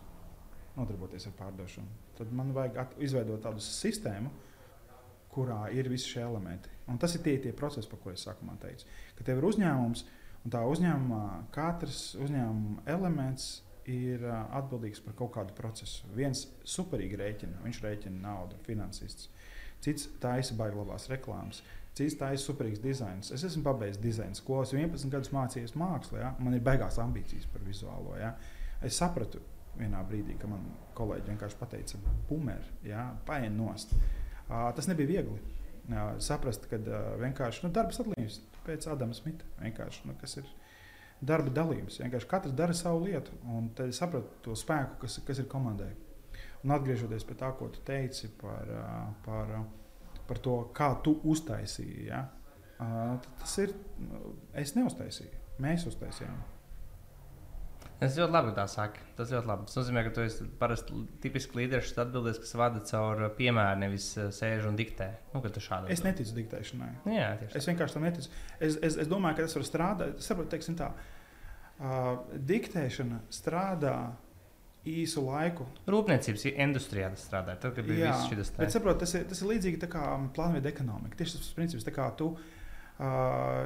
[0.77, 4.31] nodarboties ar pārdošanu, tad man vajag izveidot tādu sistēmu,
[5.33, 6.71] kurā ir visi šie elementi.
[6.93, 8.89] Un tas ir tie, tie procesi, par kuriem es sākumā teicu.
[9.17, 10.05] Ka tev ir uzņēmums,
[10.45, 11.25] un tā uzņēmumā
[11.55, 16.07] katrs uzņēmuma elements ir atbildīgs par kaut kādu procesu.
[16.15, 19.31] Viens superīgi rēķina, viņš rēķina naudu, finansists.
[19.83, 21.63] Cits taisa baiglabās reklāmas,
[21.97, 23.33] cits taisa superīgs dizains.
[23.35, 26.31] Es esmu pabeidzis dizaina skolu, es 11 gadus mācījos mākslā, ja?
[26.41, 28.17] man ir beigās ambīcijas par vizuālo.
[28.21, 28.33] Ja?
[28.85, 29.43] Es sapratu
[29.79, 30.65] vienā brīdī, ka man
[30.97, 33.11] kolēģi vienkārši pateica, bumeri, ja?
[33.29, 33.95] paēn nost.
[34.49, 35.39] Uh, tas nebija viegli.
[35.83, 39.49] Uh, saprast, ka uh, vienkārši nu, darbs atlīdz pēc Adama Smita.
[39.61, 40.49] Vienkārši, nu, kas ir
[41.23, 42.01] darba dalības.
[42.03, 45.93] Vienkārši katrs dara savu lietu, un tad es sapratu to spēku, kas, kas ir komandai.
[46.63, 48.69] Un atgriežoties pie tā, ko tu teici par,
[49.25, 49.51] par,
[50.29, 52.25] par to, kā tu uztaisīji, ja?
[52.83, 53.77] uh, tas ir.
[54.59, 56.41] Es neuztaisīju, mēs uztaisījām.
[58.03, 59.03] Tas ļoti labi, tā saka.
[59.15, 59.67] Tas ļoti labi.
[59.69, 63.79] Tas nozīmē, ka tu esi parasti tipisks līderis, kas atbildēs, kas vada caur uh, piemēru,
[63.85, 65.07] nevis uh, sēž un diktē.
[65.31, 65.43] Nu,
[65.95, 66.91] Es neticu diktēšanai.
[67.05, 68.33] Nu, jā, Es vienkārši tam neticu.
[68.59, 70.27] Es, es, es domāju, ka tas var strādāt.
[70.51, 70.91] Teiksim tā.
[71.79, 72.11] Uh,
[72.51, 73.95] diktēšana strādā
[74.89, 75.67] īsu laiku.
[75.91, 77.55] Rūpniecības industrijā tas strādā.
[77.61, 80.73] Tad, kad bija Jā, viss šis Bet saprot, tas, ir, tas ir līdzīgi kā plānveida
[80.73, 81.19] ekonomika.
[81.21, 83.61] Tieši tas princips, kā tu uh,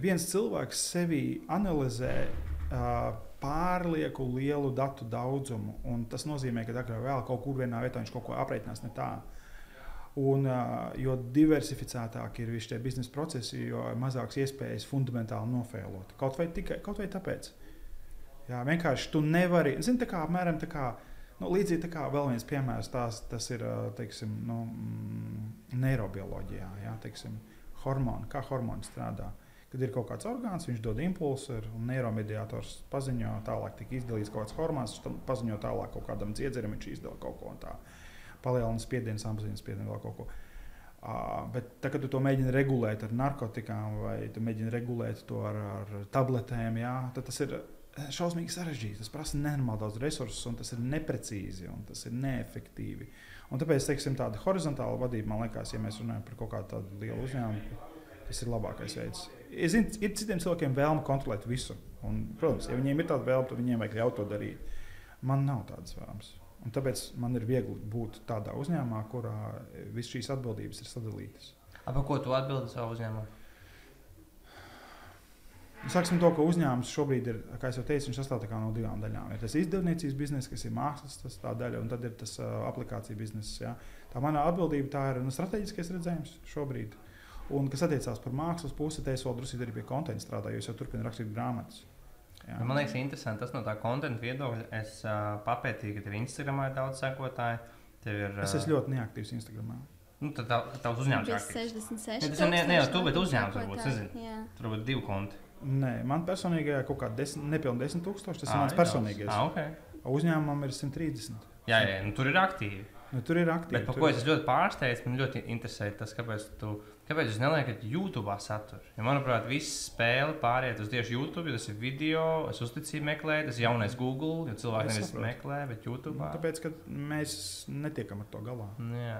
[0.00, 7.04] viens cilvēks sevi analizē uh, pārlieku lielu datu daudzumu, un tas nozīmē, ka agrāk vai
[7.10, 9.12] vēl kaut kur vienā vietā viņš kaut ko aprēķinās ne tā.
[10.22, 16.12] Un, uh, jo diversificētāk ir visi šie biznesa procesi, jo mazāks iespējas fundamentāli nofēlot.
[16.20, 17.48] Kaut vai, tikai, kaut vai tāpēc.
[18.50, 19.76] Jā, vienkārši tu nevari.
[19.84, 20.92] Zini, tā kā apmēram tā kā.
[21.40, 23.64] Nu, līdzīgi kā vēl viens piemērs, tās, tas ir
[23.98, 26.68] teiksim, nu, mm, neirobioloģijā.
[26.84, 27.38] Jā, teiksim,
[27.82, 29.32] hormoni, kā hormoni strādā.
[29.72, 34.44] Kad ir kaut kāds orgāns, viņš dod impulsu, un neiromediātors paziņo, tālāk tika izdalīts kaut
[34.44, 37.96] kāds hormons, tam paziņo tālāk kaut kādam dziedzerim, viņš izdala kaut ko tādu.
[38.44, 40.26] Palielina spiedienu, samazina spiedienu, vēl kaut ko.
[41.02, 45.40] Uh, bet, tā, kad tu to mēģini regulēt ar narkotikām, vai tu mēģini regulēt to
[45.48, 47.56] ar, ar tabletēm, jā, tad tas ir
[47.92, 49.00] šausmīgi sarežģīti.
[49.02, 53.08] Tas prasa nenormāli daudz resursus, un tas ir neprecīzi un tas ir neefektīvi.
[53.52, 57.20] Un tāpēc, teiksim, tāda horizontāla vadība, man liekas, ja mēs runājam par kaut kādu lielu
[57.26, 57.80] uzņēmumu,
[58.28, 59.26] tas ir labākais veids.
[59.52, 61.76] Es zinu, ir citiem cilvēkiem vēlme kontrolēt visu.
[62.02, 64.72] Un, protams, ja viņiem ir tāda vēlme, tad viņiem vajag ļaut to darīt.
[65.28, 66.32] Man nav tādas vēlmes.
[66.62, 69.34] Un tāpēc man ir viegli būt tādā uzņēmumā, kurā
[69.94, 71.52] visas šīs atbildības ir sadalītas.
[71.84, 73.41] Par ko tu atbildi savā uzņēmumā?
[75.90, 79.32] Sāksim to, ka uzņēmums šobrīd ir, kā jau teicu, viņš sastāv no divām daļām.
[79.34, 83.58] Ir tas izdevniecības bizness, kas ir mākslas daļa, un tad ir tas uh, aplikācija bizness.
[83.60, 83.74] Ja.
[84.12, 86.94] Tā mana atbildība tā ir nu, strateģiskais redzējums šobrīd.
[87.52, 90.62] Un, kas attiecās par mākslas pusi, te es vēl drusku arī pie konta strādāju, jo
[90.62, 91.82] es jau turpinu rakstīt grāmatas.
[92.46, 92.62] Jā.
[92.62, 94.68] Man liekas, interesanti tas no tā konta viedokļa.
[94.78, 97.58] Es uh, papētīju, ka tev Instagramā ir daudz sekotāju.
[98.06, 98.42] Ir, uh...
[98.46, 99.82] Es esmu ļoti neaktīvs Instagramā.
[100.22, 102.28] Nu, tad tā, tavs uzņēmums ir 66.
[102.30, 104.20] Tas ir ne, ne jau tu, bet uzņēmums varbūt.
[104.58, 105.41] Tur varbūt divi konti.
[105.62, 108.44] Nē, man personīgajā kaut kāda nepilnīgi 10 tūkstoši.
[108.44, 109.30] Tas à, ir mans personīgais.
[109.30, 110.00] Ah, okay.
[110.02, 111.46] Uzņēmumam ir 130.
[111.70, 112.82] Jā, jā nu, tur ir aktīvi.
[113.12, 113.76] Nu, tur ir aktīvi.
[113.76, 117.82] Bet par ko es ļoti pārsteidzu, man ļoti interesē tas, kāpēc tu Kāpēc jūs neliekat
[117.84, 118.80] YouTube saturu?
[118.94, 123.48] Ja, manuprāt, viss spēle pāriet uz tieši YouTube, jo tas ir video, es uzticību meklēju,
[123.48, 126.16] tas ir jaunais Google, jo cilvēki nevis meklē, bet YouTube.
[126.20, 127.34] Nu, tāpēc, ka mēs
[127.68, 128.68] netiekam ar to galā.
[129.02, 129.18] Jā.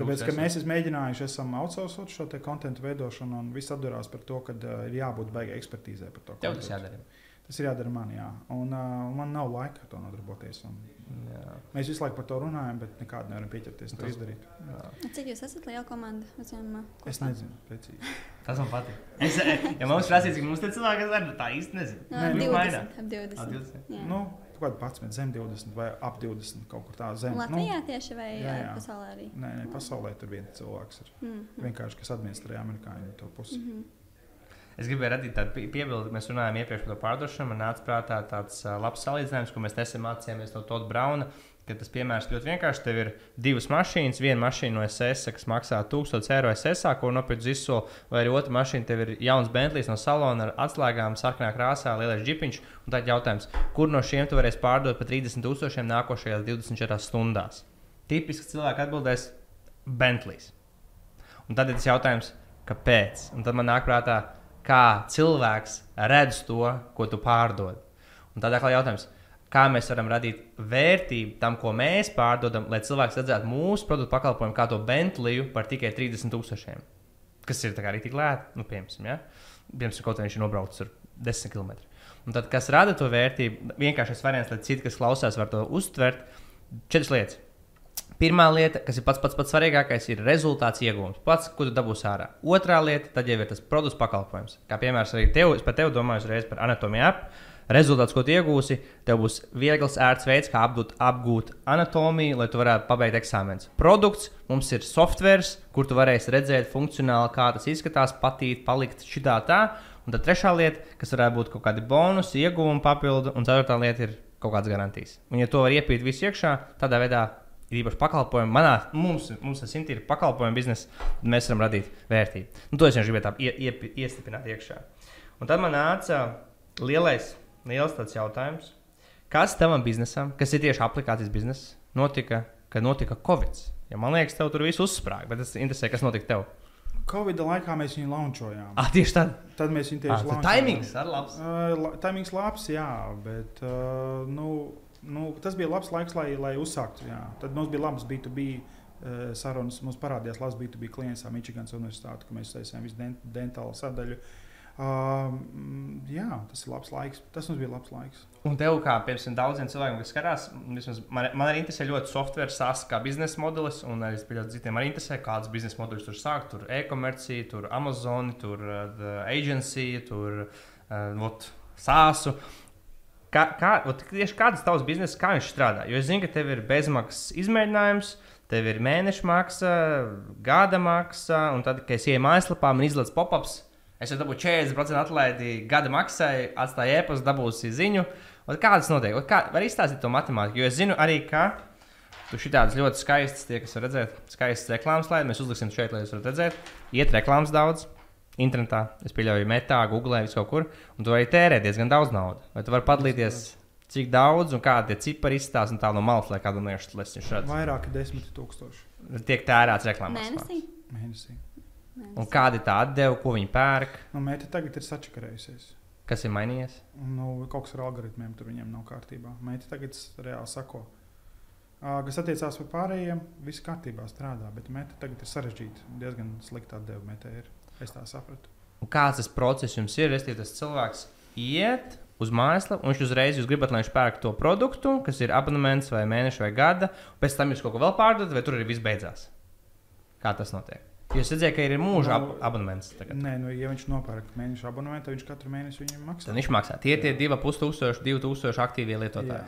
[0.00, 4.40] Tāpēc, ka mēs esam mēģinājuši, esam outsourcot šo kontekstu veidošanu, un viss atdurās par to,
[4.46, 6.38] ka uh, ir jābūt baigai ekspertīzē par to.
[6.44, 7.02] Tev tas jādara.
[7.50, 8.28] Tas ir jādara man, jā.
[8.54, 10.60] Un uh, man nav laika ar to nodarboties.
[10.68, 10.76] Un,
[11.32, 11.54] jā.
[11.74, 14.44] Mēs visu laiku par to runājam, bet nekādu nevaram pieķerties un to izdarīt.
[14.68, 14.84] Jā.
[15.16, 16.84] Cik jūs esat liela komanda uzņēmumā?
[17.10, 18.14] Es nezinu, precīzi.
[18.46, 19.00] Tas man patīk.
[19.26, 22.06] Es, eh, ja mums prasīs, cik mums te cilvēki ir, tā īsti nezinu.
[22.12, 23.42] No, Nē, 20, ap 20.
[23.42, 23.90] Ap 20.
[23.96, 24.06] Jā.
[24.12, 24.20] Nu,
[24.60, 27.38] kaut kāda 11, zem 20 vai ap 20 kaut kur tā zem.
[27.38, 28.74] Latvijā nu, tieši vai jā, jā.
[28.76, 29.30] pasaulē arī?
[29.34, 31.14] Nē, nē, pasaulē tur viens cilvēks ir.
[31.20, 31.64] Mm -hmm.
[31.64, 33.58] Vienkārši, kas administrē amerikāņu to pusi.
[33.58, 33.82] Mm -hmm.
[34.80, 37.48] Es gribēju radīt tādu piebildi, mēs runājām iepriekš par to pārdošanu.
[37.48, 41.26] Man nāca prātā tāds uh, labs salīdzinājums, ko mēs nesen mācījāmies no Toda Brauna.
[41.78, 42.82] Tas piemērs ļoti vienkārši.
[42.84, 44.20] Tev ir divas mašīnas.
[44.22, 48.54] Viena mašīna no SS, kas maksā 1000 eiro SS, ko nopirkt ziso, vai arī otra
[48.58, 52.60] mašīna, tev ir jauns Bentlijs no salona ar atslēgām, sarkanā krāsā, lielais džipiņš.
[52.90, 57.62] Tad jautājums, kur no šiem tu varēsi pārdot par 30 tūkstošiem nākošajās 24 stundās?
[58.10, 59.28] Tipiski cilvēki atbildēs
[59.86, 60.50] Bentlijs.
[61.46, 62.32] Un tad ir tas jautājums,
[62.66, 63.30] kāpēc?
[63.36, 64.18] Un tad man nāk prātā,
[64.66, 65.80] kā cilvēks
[66.10, 67.78] redz to, ko tu pārdod.
[68.34, 69.08] Un tādā kā jautājums,
[69.50, 74.56] kā mēs varam radīt vērtību tam, ko mēs pārdodam, lai cilvēks redzētu mūsu produktu pakalpojumu
[74.56, 76.82] kā to Bentliju par tikai 30 tūkstošiem.
[77.48, 79.18] Kas ir arī tik lēti, nu, piemēram, ja?
[79.72, 80.92] piemēram, kaut kā viņš ir nobraucis ar
[81.30, 81.74] 10 km.
[82.28, 86.20] Un tad, kas rada to vērtību, vienkāršais variants, lai citi, kas klausās, var to uztvert,
[86.92, 87.40] četras lietas.
[88.20, 91.22] Pirmā lieta, kas ir pats pats, pats svarīgākais, ir rezultāts iegūms.
[91.24, 92.26] Pats, ko tu dabūsi ārā.
[92.44, 94.58] Otrā lieta, tad jau ir tas produkts pakalpojums.
[94.68, 97.46] Kā piemērs arī tev, es par tevi domāju uzreiz par anatomiju apu.
[97.70, 102.88] Rezultāts, ko iegūsi, tev būs viegls, ērts veids, kā apgūt, apgūt anatomiju, lai tu varētu
[102.88, 103.68] pabeigt eksāmenus.
[103.78, 109.36] Produkts mums ir software, kur tu varēsi redzēt funkcionāli, kā tas izskatās, patīt, palikt šitā
[109.46, 109.60] tā.
[110.02, 114.08] Un tad trešā lieta, kas varētu būt kaut kādi bonusi, ieguvumi papildu, un ceturtā lieta
[114.08, 115.18] ir kaut kādas garantijas.
[115.30, 117.22] Un, ja to var iepīt visu iekšā, tādā veidā
[117.70, 118.50] ir īpaši pakalpojumi.
[118.50, 120.88] Manā, mums, mums tas ir pakalpojumu biznesa,
[121.20, 122.64] tad mēs varam radīt vērtību.
[122.72, 124.80] Nu, to es gribēju tā ie, ie, iestiprināt iekšā.
[125.40, 126.24] Un tad man nāca
[126.82, 127.34] lielais,
[127.68, 128.72] liels tāds jautājums.
[129.30, 132.42] Kas tavam biznesam, kas ir tieši aplikācijas biznesa, notika,
[132.72, 133.60] kad notika Covid?
[133.90, 136.48] Ja man liekas, tev tur viss uzsprāga, bet es interesē, kas notika tev.
[137.10, 138.74] Covid laikā mēs viņu launčojām.
[138.78, 139.32] Ah, tieši tad.
[139.58, 140.44] Tad mēs viņu tieši ah, launčojām.
[140.46, 141.38] Timings ar labs.
[141.38, 142.90] Uh, timings labs, jā,
[143.24, 144.50] bet uh, nu,
[145.06, 147.06] nu, tas bija labs laiks, lai, lai uzsāktu.
[147.10, 147.22] Jā.
[147.42, 149.80] Tad mums bija labs B2B uh, sarunas.
[149.86, 154.18] Mums parādījās labs B2B klients ar Michiganas Universitāti, kur mēs taisījām visu dent dentālu sadaļu.
[154.18, 157.22] Uh, jā, tas ir labs laiks.
[157.34, 158.22] Tas mums bija labs laiks.
[158.48, 162.52] Un tev, kā piemēram, daudziem cilvēkiem, kas skatās, vismaz, man, man arī interesē ļoti software,
[162.54, 163.82] SaaS kā biznesa modelis.
[163.84, 164.20] Un arī
[164.54, 166.54] citiem arī interesē, kādas biznesa modeļus tur sākt.
[166.54, 172.28] Tur e-komercija, tur Amazon, tur uh, agency, tur uh, SaaS.
[173.30, 173.76] Kā, kā,
[174.10, 175.86] tieši kāds tavs biznesa, kā viņš strādā?
[175.86, 178.16] Jo es zinu, ka tev ir bezmaksas izmēģinājums,
[178.50, 179.74] tev ir mēneša maksa,
[180.42, 183.60] gada maksa, un tad, kad es ieeju mājaslapā, man izlaiž pop-ups.
[184.00, 188.04] Es jau dabūju 40% atlaidi gada maksai, atstāju e-pastu, dabūsi ziņu.
[188.48, 189.12] Un kā tas notiek?
[189.18, 190.62] Un kā, var izstāstīt to matemātiku?
[190.62, 191.50] Jo es zinu arī, ka
[192.30, 196.00] tu šitādas ļoti skaistas, tie, kas var redzēt, skaistas reklāmas slaidas, mēs uzliksim šeit, lai
[196.06, 196.72] jūs varat redzēt.
[196.96, 197.84] Iet reklāmas daudz
[198.40, 202.48] internetā, es pieļauju, metā, googlē, vis kaut kur, un tu vari tērēt diezgan daudz naudas.
[202.56, 203.42] Vai tu vari padalīties,
[203.92, 207.16] cik daudz un kādi tie cipari izstāsta no tā no malas, lai kādam liekas, tas
[207.18, 207.52] viņš redz?
[207.52, 208.86] Vairāk desmit tūkstoši.
[209.28, 210.30] Tiek tērēts reklāmās.
[210.30, 210.62] Mēnesī?
[210.94, 211.36] Mēnesī.
[212.16, 213.98] Un kāda ir tā atdeve, ko viņi pērk?
[214.14, 215.68] Nu, Mēta tagad ir sačakarējusies.
[216.10, 216.80] Kas ir mainījies?
[217.06, 219.36] Nu, kaut kas ar algoritmiem tur viņiem nav kārtībā.
[219.46, 220.82] Mēta tagad reāli sako.
[221.80, 225.86] Ā, Kas attiecās par pārējiem, viss kārtībā strādā, bet meta tagad ir sarežģīta.
[226.02, 227.48] Diezgan slikta atdeve metē ir.
[227.80, 228.50] Es tā sapratu.
[228.84, 230.10] Un kāds tas process jums ir?
[230.12, 231.06] Restīvi, tas cilvēks
[231.40, 235.32] iet uz mājaslapu, un viņš uzreiz jūs gribat, lai viņš pērk to produktu, kas ir
[235.32, 238.58] abonements vai mēneša vai gada, un pēc tam jūs kaut ko vēl pārdodat, vai tur
[238.58, 239.28] arī viss beidzās?
[240.20, 240.84] Kā tas notiek?
[241.10, 242.92] Jūs redzējāt, ka ir mūža ab Nu, abonements.
[242.98, 243.16] Tagad.
[243.18, 246.28] Nē, nu, ja viņš nopērk mēneša abonementu, tad viņš katru mēnesi viņam maksā.
[246.30, 246.76] Tad viņš maksā.
[246.84, 249.42] Tie ir tie 2,5 2000 aktīvie lietotāji.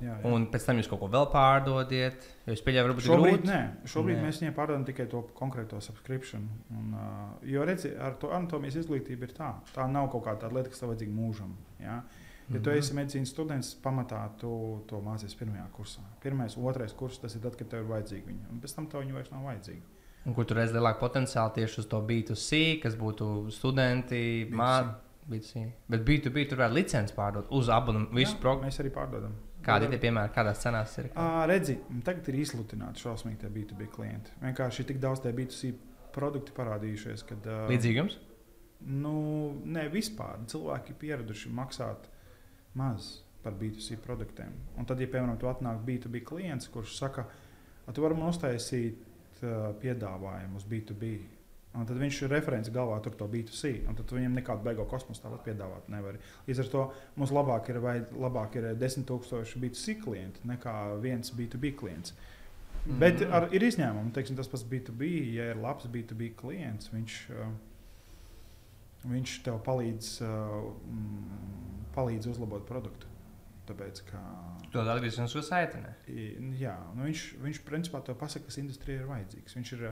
[0.00, 0.14] Jā, jā.
[0.26, 2.24] Un pēc tam jūs kaut ko vēl pārdodiet.
[2.48, 3.50] Jūs pieļaujat, varbūt Šobrīd, grūti.
[3.52, 3.60] nē,
[3.92, 4.24] šobrīd Nē.
[4.26, 6.48] mēs viņiem pārdodam tikai to konkrēto subscription.
[6.72, 9.52] Un, uh, jo redziet, ar to anatomijas izglītību ir tā.
[9.76, 11.52] Tā nav kaut kāda lieta, kas tev vajadzīga mūžam.
[11.80, 12.00] Ja,
[12.48, 12.78] ja tu Mhm.
[12.80, 16.00] esi medicīnas students, pamatā tu to mācīsies pirmajā kursā.
[16.24, 18.50] Pirmais, otrais kurs, tas ir tad, kad tev ir vajadzīga viņa.
[18.50, 19.82] Un pēc tam tev viņa vairs nav vajadzīga.
[20.24, 24.56] Un kur tur redz lielāku potenciālu tieši uz to B2C, kas būtu studenti, B2C.
[24.56, 25.72] mākslinieki.
[25.92, 28.16] Bet B2B tur varētu licenci pārdot uz abonementu.
[28.16, 28.70] Visu programmu.
[28.70, 29.34] Mēs arī pārdodam.
[29.64, 31.10] Kādi ir piemēri, kādās cenās ir?
[31.16, 34.32] Ā, Redzi, tagad ir izsludināti šausmīgi tie B2B klienti.
[34.42, 35.72] Vienkārši ir tik daudz tie B2C
[36.12, 37.46] produkti parādījušies, kad.
[37.48, 38.18] ā, Līdzīgi jums?
[38.84, 39.14] Nu,
[39.64, 42.10] nē, vispār cilvēki ir pieraduši maksāt
[42.76, 44.52] maz par B2C produktiem.
[44.76, 47.24] Un tad, ja piemēram, tu atnāk B2B klients, kurš saka,
[47.86, 49.00] "A, tu vari man uztaisīt
[49.44, 51.14] uh, piedāvājumu uz B2B.
[51.74, 53.72] Un tad viņš ir referents galvā tur to B2C.
[53.90, 56.20] Un tad viņam nekādu beigo kosmosu tāpat piedāvāt nevar.
[56.46, 56.84] Līdz ar to
[57.18, 62.14] mums labāk ir, vai, labāk ir 10,000 B2C klienti nekā viens B2B klients.
[62.84, 62.98] Mm.
[63.00, 63.32] Bet Mhm.
[63.32, 64.12] ar, ir izņēmumi.
[64.14, 67.50] Teiksim, tas pats B2B, ja ir labs B2B klients, viņš, uh,
[69.10, 73.13] viņš tev palīdz, mm, palīdz uzlabot produktu.
[73.64, 74.18] Tāpēc, ka,
[74.74, 75.78] To atgriezīsimies uz saiti.
[75.80, 75.94] ne?
[76.08, 79.54] i- jā, nu viņš, viņš principā tev pasaka, kas industrijai ir vajadzīgs.
[79.56, 79.84] Viņš ir,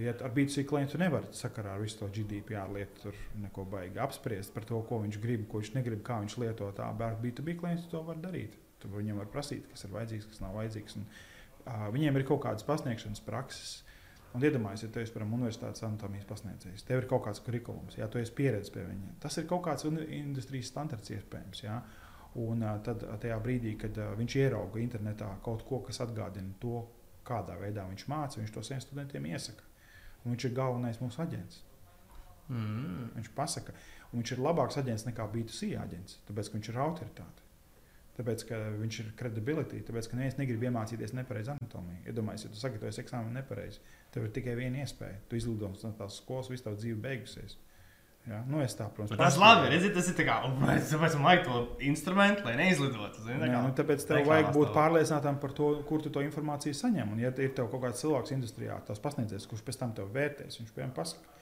[0.00, 4.54] ja ar B2C klientu nevar sakarā ar visu to GDPR lietu tur neko baigi apspriest
[4.54, 7.58] par to, ko viņš grib, ko viņš negrib, kā viņš lieto tā, bet ar B2B
[7.60, 8.56] klientu to var darīt.
[8.80, 10.96] Tur viņam var prasīt, kas ir vajadzīgs, kas nav vajadzīgs.
[10.96, 11.04] Un,
[11.66, 13.82] uh, viņiem ir kaut kādas pasniegšanas prakses.
[14.32, 18.06] Un iedomājieties, ja tu esi piemēram universitātes anatomijas pasniedzējs, tev ir kaut kāds kurikulums, ja
[18.08, 19.10] tu esi pieredzējis pie viņa.
[19.20, 21.60] Tas ir kaut kāds industrijas standarts iespējams.
[21.66, 21.82] Jā.
[22.40, 26.80] Un tad tajā brīdī, kad viņš ierauga internetā kaut ko, kas atgādina to,
[27.28, 29.68] kādā veidā viņš māca, viņš to saviem studentiem iesaka.
[30.22, 31.60] Un viņš ir galvenais mūsu aģents.
[32.48, 33.12] Mm.
[33.16, 33.74] Viņš pasaka,
[34.10, 37.42] un viņš ir labāks aģents nekā B2C aģents, tāpēc ka viņš ir autoritāte.
[38.12, 42.02] Tāpēc, ka viņš ir credibility, tāpēc, ka neviens negrib iemācīties nepareizi anatomiju.
[42.10, 43.80] Iedomājieties, ja tu sagatavojies eksāmenu nepareizi,
[44.12, 45.22] tev ir tikai viena iespēja.
[45.30, 47.56] Tu izlido no tās skolas, visu tavu dzīvi beigusies.
[48.22, 51.40] Jā, nu es tā, protams, Tas labi, redziet, tas ir tā kā, mēs esam vajag
[51.48, 53.24] to instrumentu, lai neizlidotu.
[53.24, 54.76] zini, tā Nē, kā nu, tāpēc tev vajag būt tev.
[54.76, 57.10] pārliecinātam par to, kur tu to informāciju saņem.
[57.16, 60.60] Un, ja ir tev kaut kāds cilvēks industrijā, tas pasniedzējs, kurš pēc tam tev vērtēs,
[60.60, 61.34] viņš piemēram pasakā,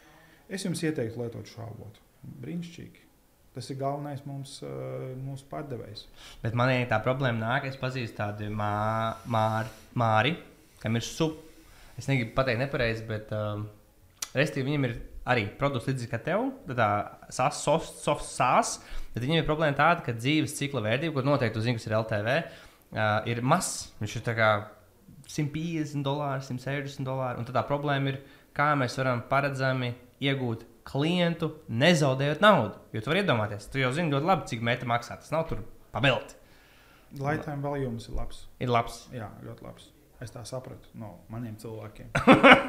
[0.49, 2.01] es jums ieteiktu lietot šo avotu.
[2.41, 3.05] Brīnišķīgi.
[3.53, 4.71] Tas ir galvenais mums, uh,
[5.21, 6.07] mūsu pārdevējs.
[6.41, 9.69] Bet man ir tā problēma, nāk, es pazīstu tādu mā, māri,
[10.01, 10.33] māri,
[10.81, 11.37] kam ir sup.
[11.99, 13.67] Es negribu pateikt nepareizi, bet um,
[14.37, 14.97] restīvi viņam ir
[15.31, 16.91] arī produkts līdzīgs kā tev, tad tā
[17.35, 18.79] sās, soft, soft sās,
[19.15, 22.37] bet viņam ir problēma tāda, ka dzīves cikla vērtība, ko noteikti zināt, kas ir LTV,
[22.41, 23.91] uh, ir mazs.
[24.01, 24.51] Viņš ir kā
[25.29, 28.21] 150 dolāri, 160 dolāri, un tad tā problēma ir,
[28.57, 29.93] kā mēs varam paredzami
[30.25, 32.81] iegūt klientu, nezaudējot naudu.
[32.95, 35.21] Jo tu vari iedomāties, tu jau zini ļoti labi, cik mēta maksā.
[35.21, 35.63] Tas nav tur
[35.95, 36.37] pabeigts.
[37.19, 38.45] Lifetime value mums ir labs.
[38.63, 39.05] Ir labs.
[39.15, 39.91] Jā, ļoti labs.
[40.21, 42.11] Es tā sapratu no maniem cilvēkiem.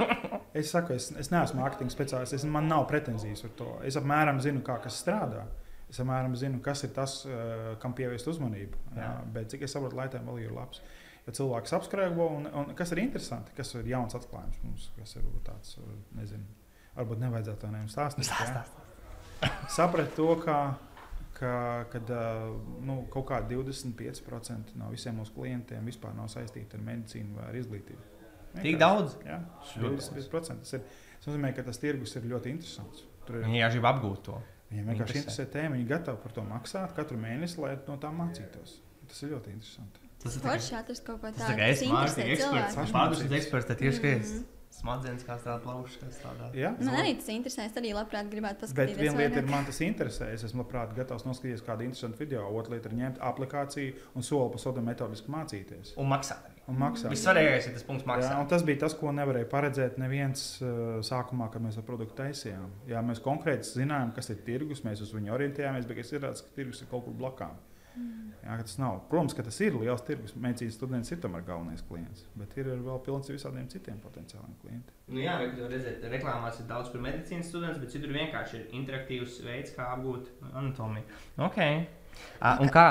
[0.60, 2.38] es saku, es, es neesmu mārketinga speciālists.
[2.38, 3.70] Es, man nav pretenzijas par to.
[3.88, 5.44] Es apmēram zinu, kā kas strādā.
[5.92, 8.80] Es apmēram zinu, kas ir tas, uh, kam pievērst uzmanību.
[8.96, 9.02] Jā.
[9.04, 9.16] Jā.
[9.36, 10.80] Bet cik es saprotu, lifetime value ir labs.
[11.26, 15.28] Ja cilvēks apskrējo, un, un kas ir interesanti, kas ir jauns atklājums mums, kas ir
[15.46, 16.48] tāds, uh, nezinu,
[16.96, 18.32] varbūt nevajadzētu to nevienam stāstīt.
[19.76, 20.56] Sapratu to, ka,
[21.42, 21.52] ka
[21.92, 22.10] kad,
[22.86, 27.58] nu, kaut kādi 25% no visiem mūsu klientiem vispār nav saistīti ar medicīnu vai ar
[27.60, 28.08] izglītību.
[28.62, 29.16] Tik daudz.
[29.26, 29.38] Jā,
[29.80, 30.62] Ļoti 25%.
[30.66, 30.82] Tas, ir,
[31.18, 33.06] tas nozīmē, ka tas tirgus ir ļoti interesants.
[33.26, 34.38] Tur ir, Viņi jau grib apgūt to.
[34.72, 35.46] viņiem vienkārši interesē.
[35.54, 38.78] tēma, viņi ir gatavi par to maksāt katru mēnesi, lai no tā mācītos.
[39.08, 40.00] Tas ir ļoti interesanti.
[40.22, 41.54] Tas ir Forši atrast kaut ko Tas tādu.
[41.54, 42.76] tā kā es kas mākslinieks eksperts.
[42.76, 42.94] cilvēku.
[42.98, 44.34] Pārdusmas eksperts, tad tieši kā es.
[44.36, 44.46] Mhm.
[44.82, 46.48] Smadzenes kā strādā, plaušas kā strādā.
[46.58, 47.68] Jā, Man arī tas interesē.
[47.70, 48.98] Es arī labprāt gribētu Bet paskatīties.
[48.98, 49.52] viena lieta ir, vairāk.
[49.54, 50.32] man tas interesē.
[50.34, 52.48] Es esmu labprāt gatavs noskatīties kādu interesantu video.
[52.58, 55.94] Otra lieta ir ņemt aplikāciju un soli pa solim metodiski mācīties.
[56.02, 56.50] Un maksāt.
[56.70, 57.12] Un maksāt.
[57.14, 58.36] Vissvarīgākais ir tas punkts Jā, maksāt.
[58.42, 62.70] un tas bija tas, ko nevarēja paredzēt neviens uh, sākumā, kad mēs ar produktu taisījām.
[62.88, 66.56] Jā, mēs konkrēti zinājām, kas ir tirgus, mēs uz viņu orientējāmies, bet es ierādu, ka
[66.56, 67.58] tirgus ir kaut kur blakām.
[68.42, 69.02] Jā, tas nav.
[69.12, 70.34] Protams, ka tas ir liels tirgus.
[70.40, 74.98] Medicīnas students ir tomēr galvenais klients, bet ir vēl pilns ar visādiem citiem potenciāliem klientiem.
[75.12, 79.42] Nu, jā, jau redzēt, reklāmās ir daudz par medicīnas studentiem, bet citur vienkārši ir interaktīvs
[79.46, 81.20] veids, kā apgūt anatomiju.
[81.50, 81.84] Okay.
[82.40, 82.88] A, un kā?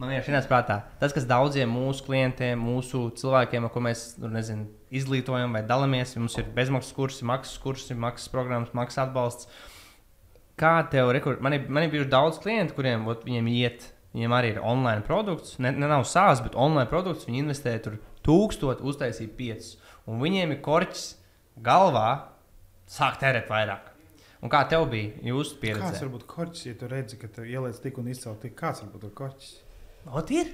[0.00, 4.30] Man vienkārši ir prātā tas, kas daudziem mūsu klientiem, mūsu cilvēkiem, ar ko mēs nu,
[4.34, 9.50] nezinu, izglītojam vai dalāmies, mums ir bezmaksas kursi, maksas kursi, maksas programmas, maksas atbalsts.
[10.58, 11.38] Kā tev rekur...
[11.44, 15.56] man ir, man ir bijuši daudz klientu, kuriem ot, iet, viņiem arī ir online produkts,
[15.62, 17.96] ne, ne nav sāls, bet online produkts, viņi investē tur
[18.26, 19.74] tūkstoši, uztaisīja piecus,
[20.06, 21.06] un viņiem ir korķis
[21.62, 22.08] galvā
[22.90, 23.88] sāk tērēt vairāk.
[24.42, 25.84] Un kā tev bija jūsu pieredze?
[25.86, 28.56] Kāds var būt korķis, ja tu redzi, ka tu ieliec tik un izcēl tik?
[28.58, 29.52] Kāds var būt korķis?
[30.18, 30.48] Ot ir.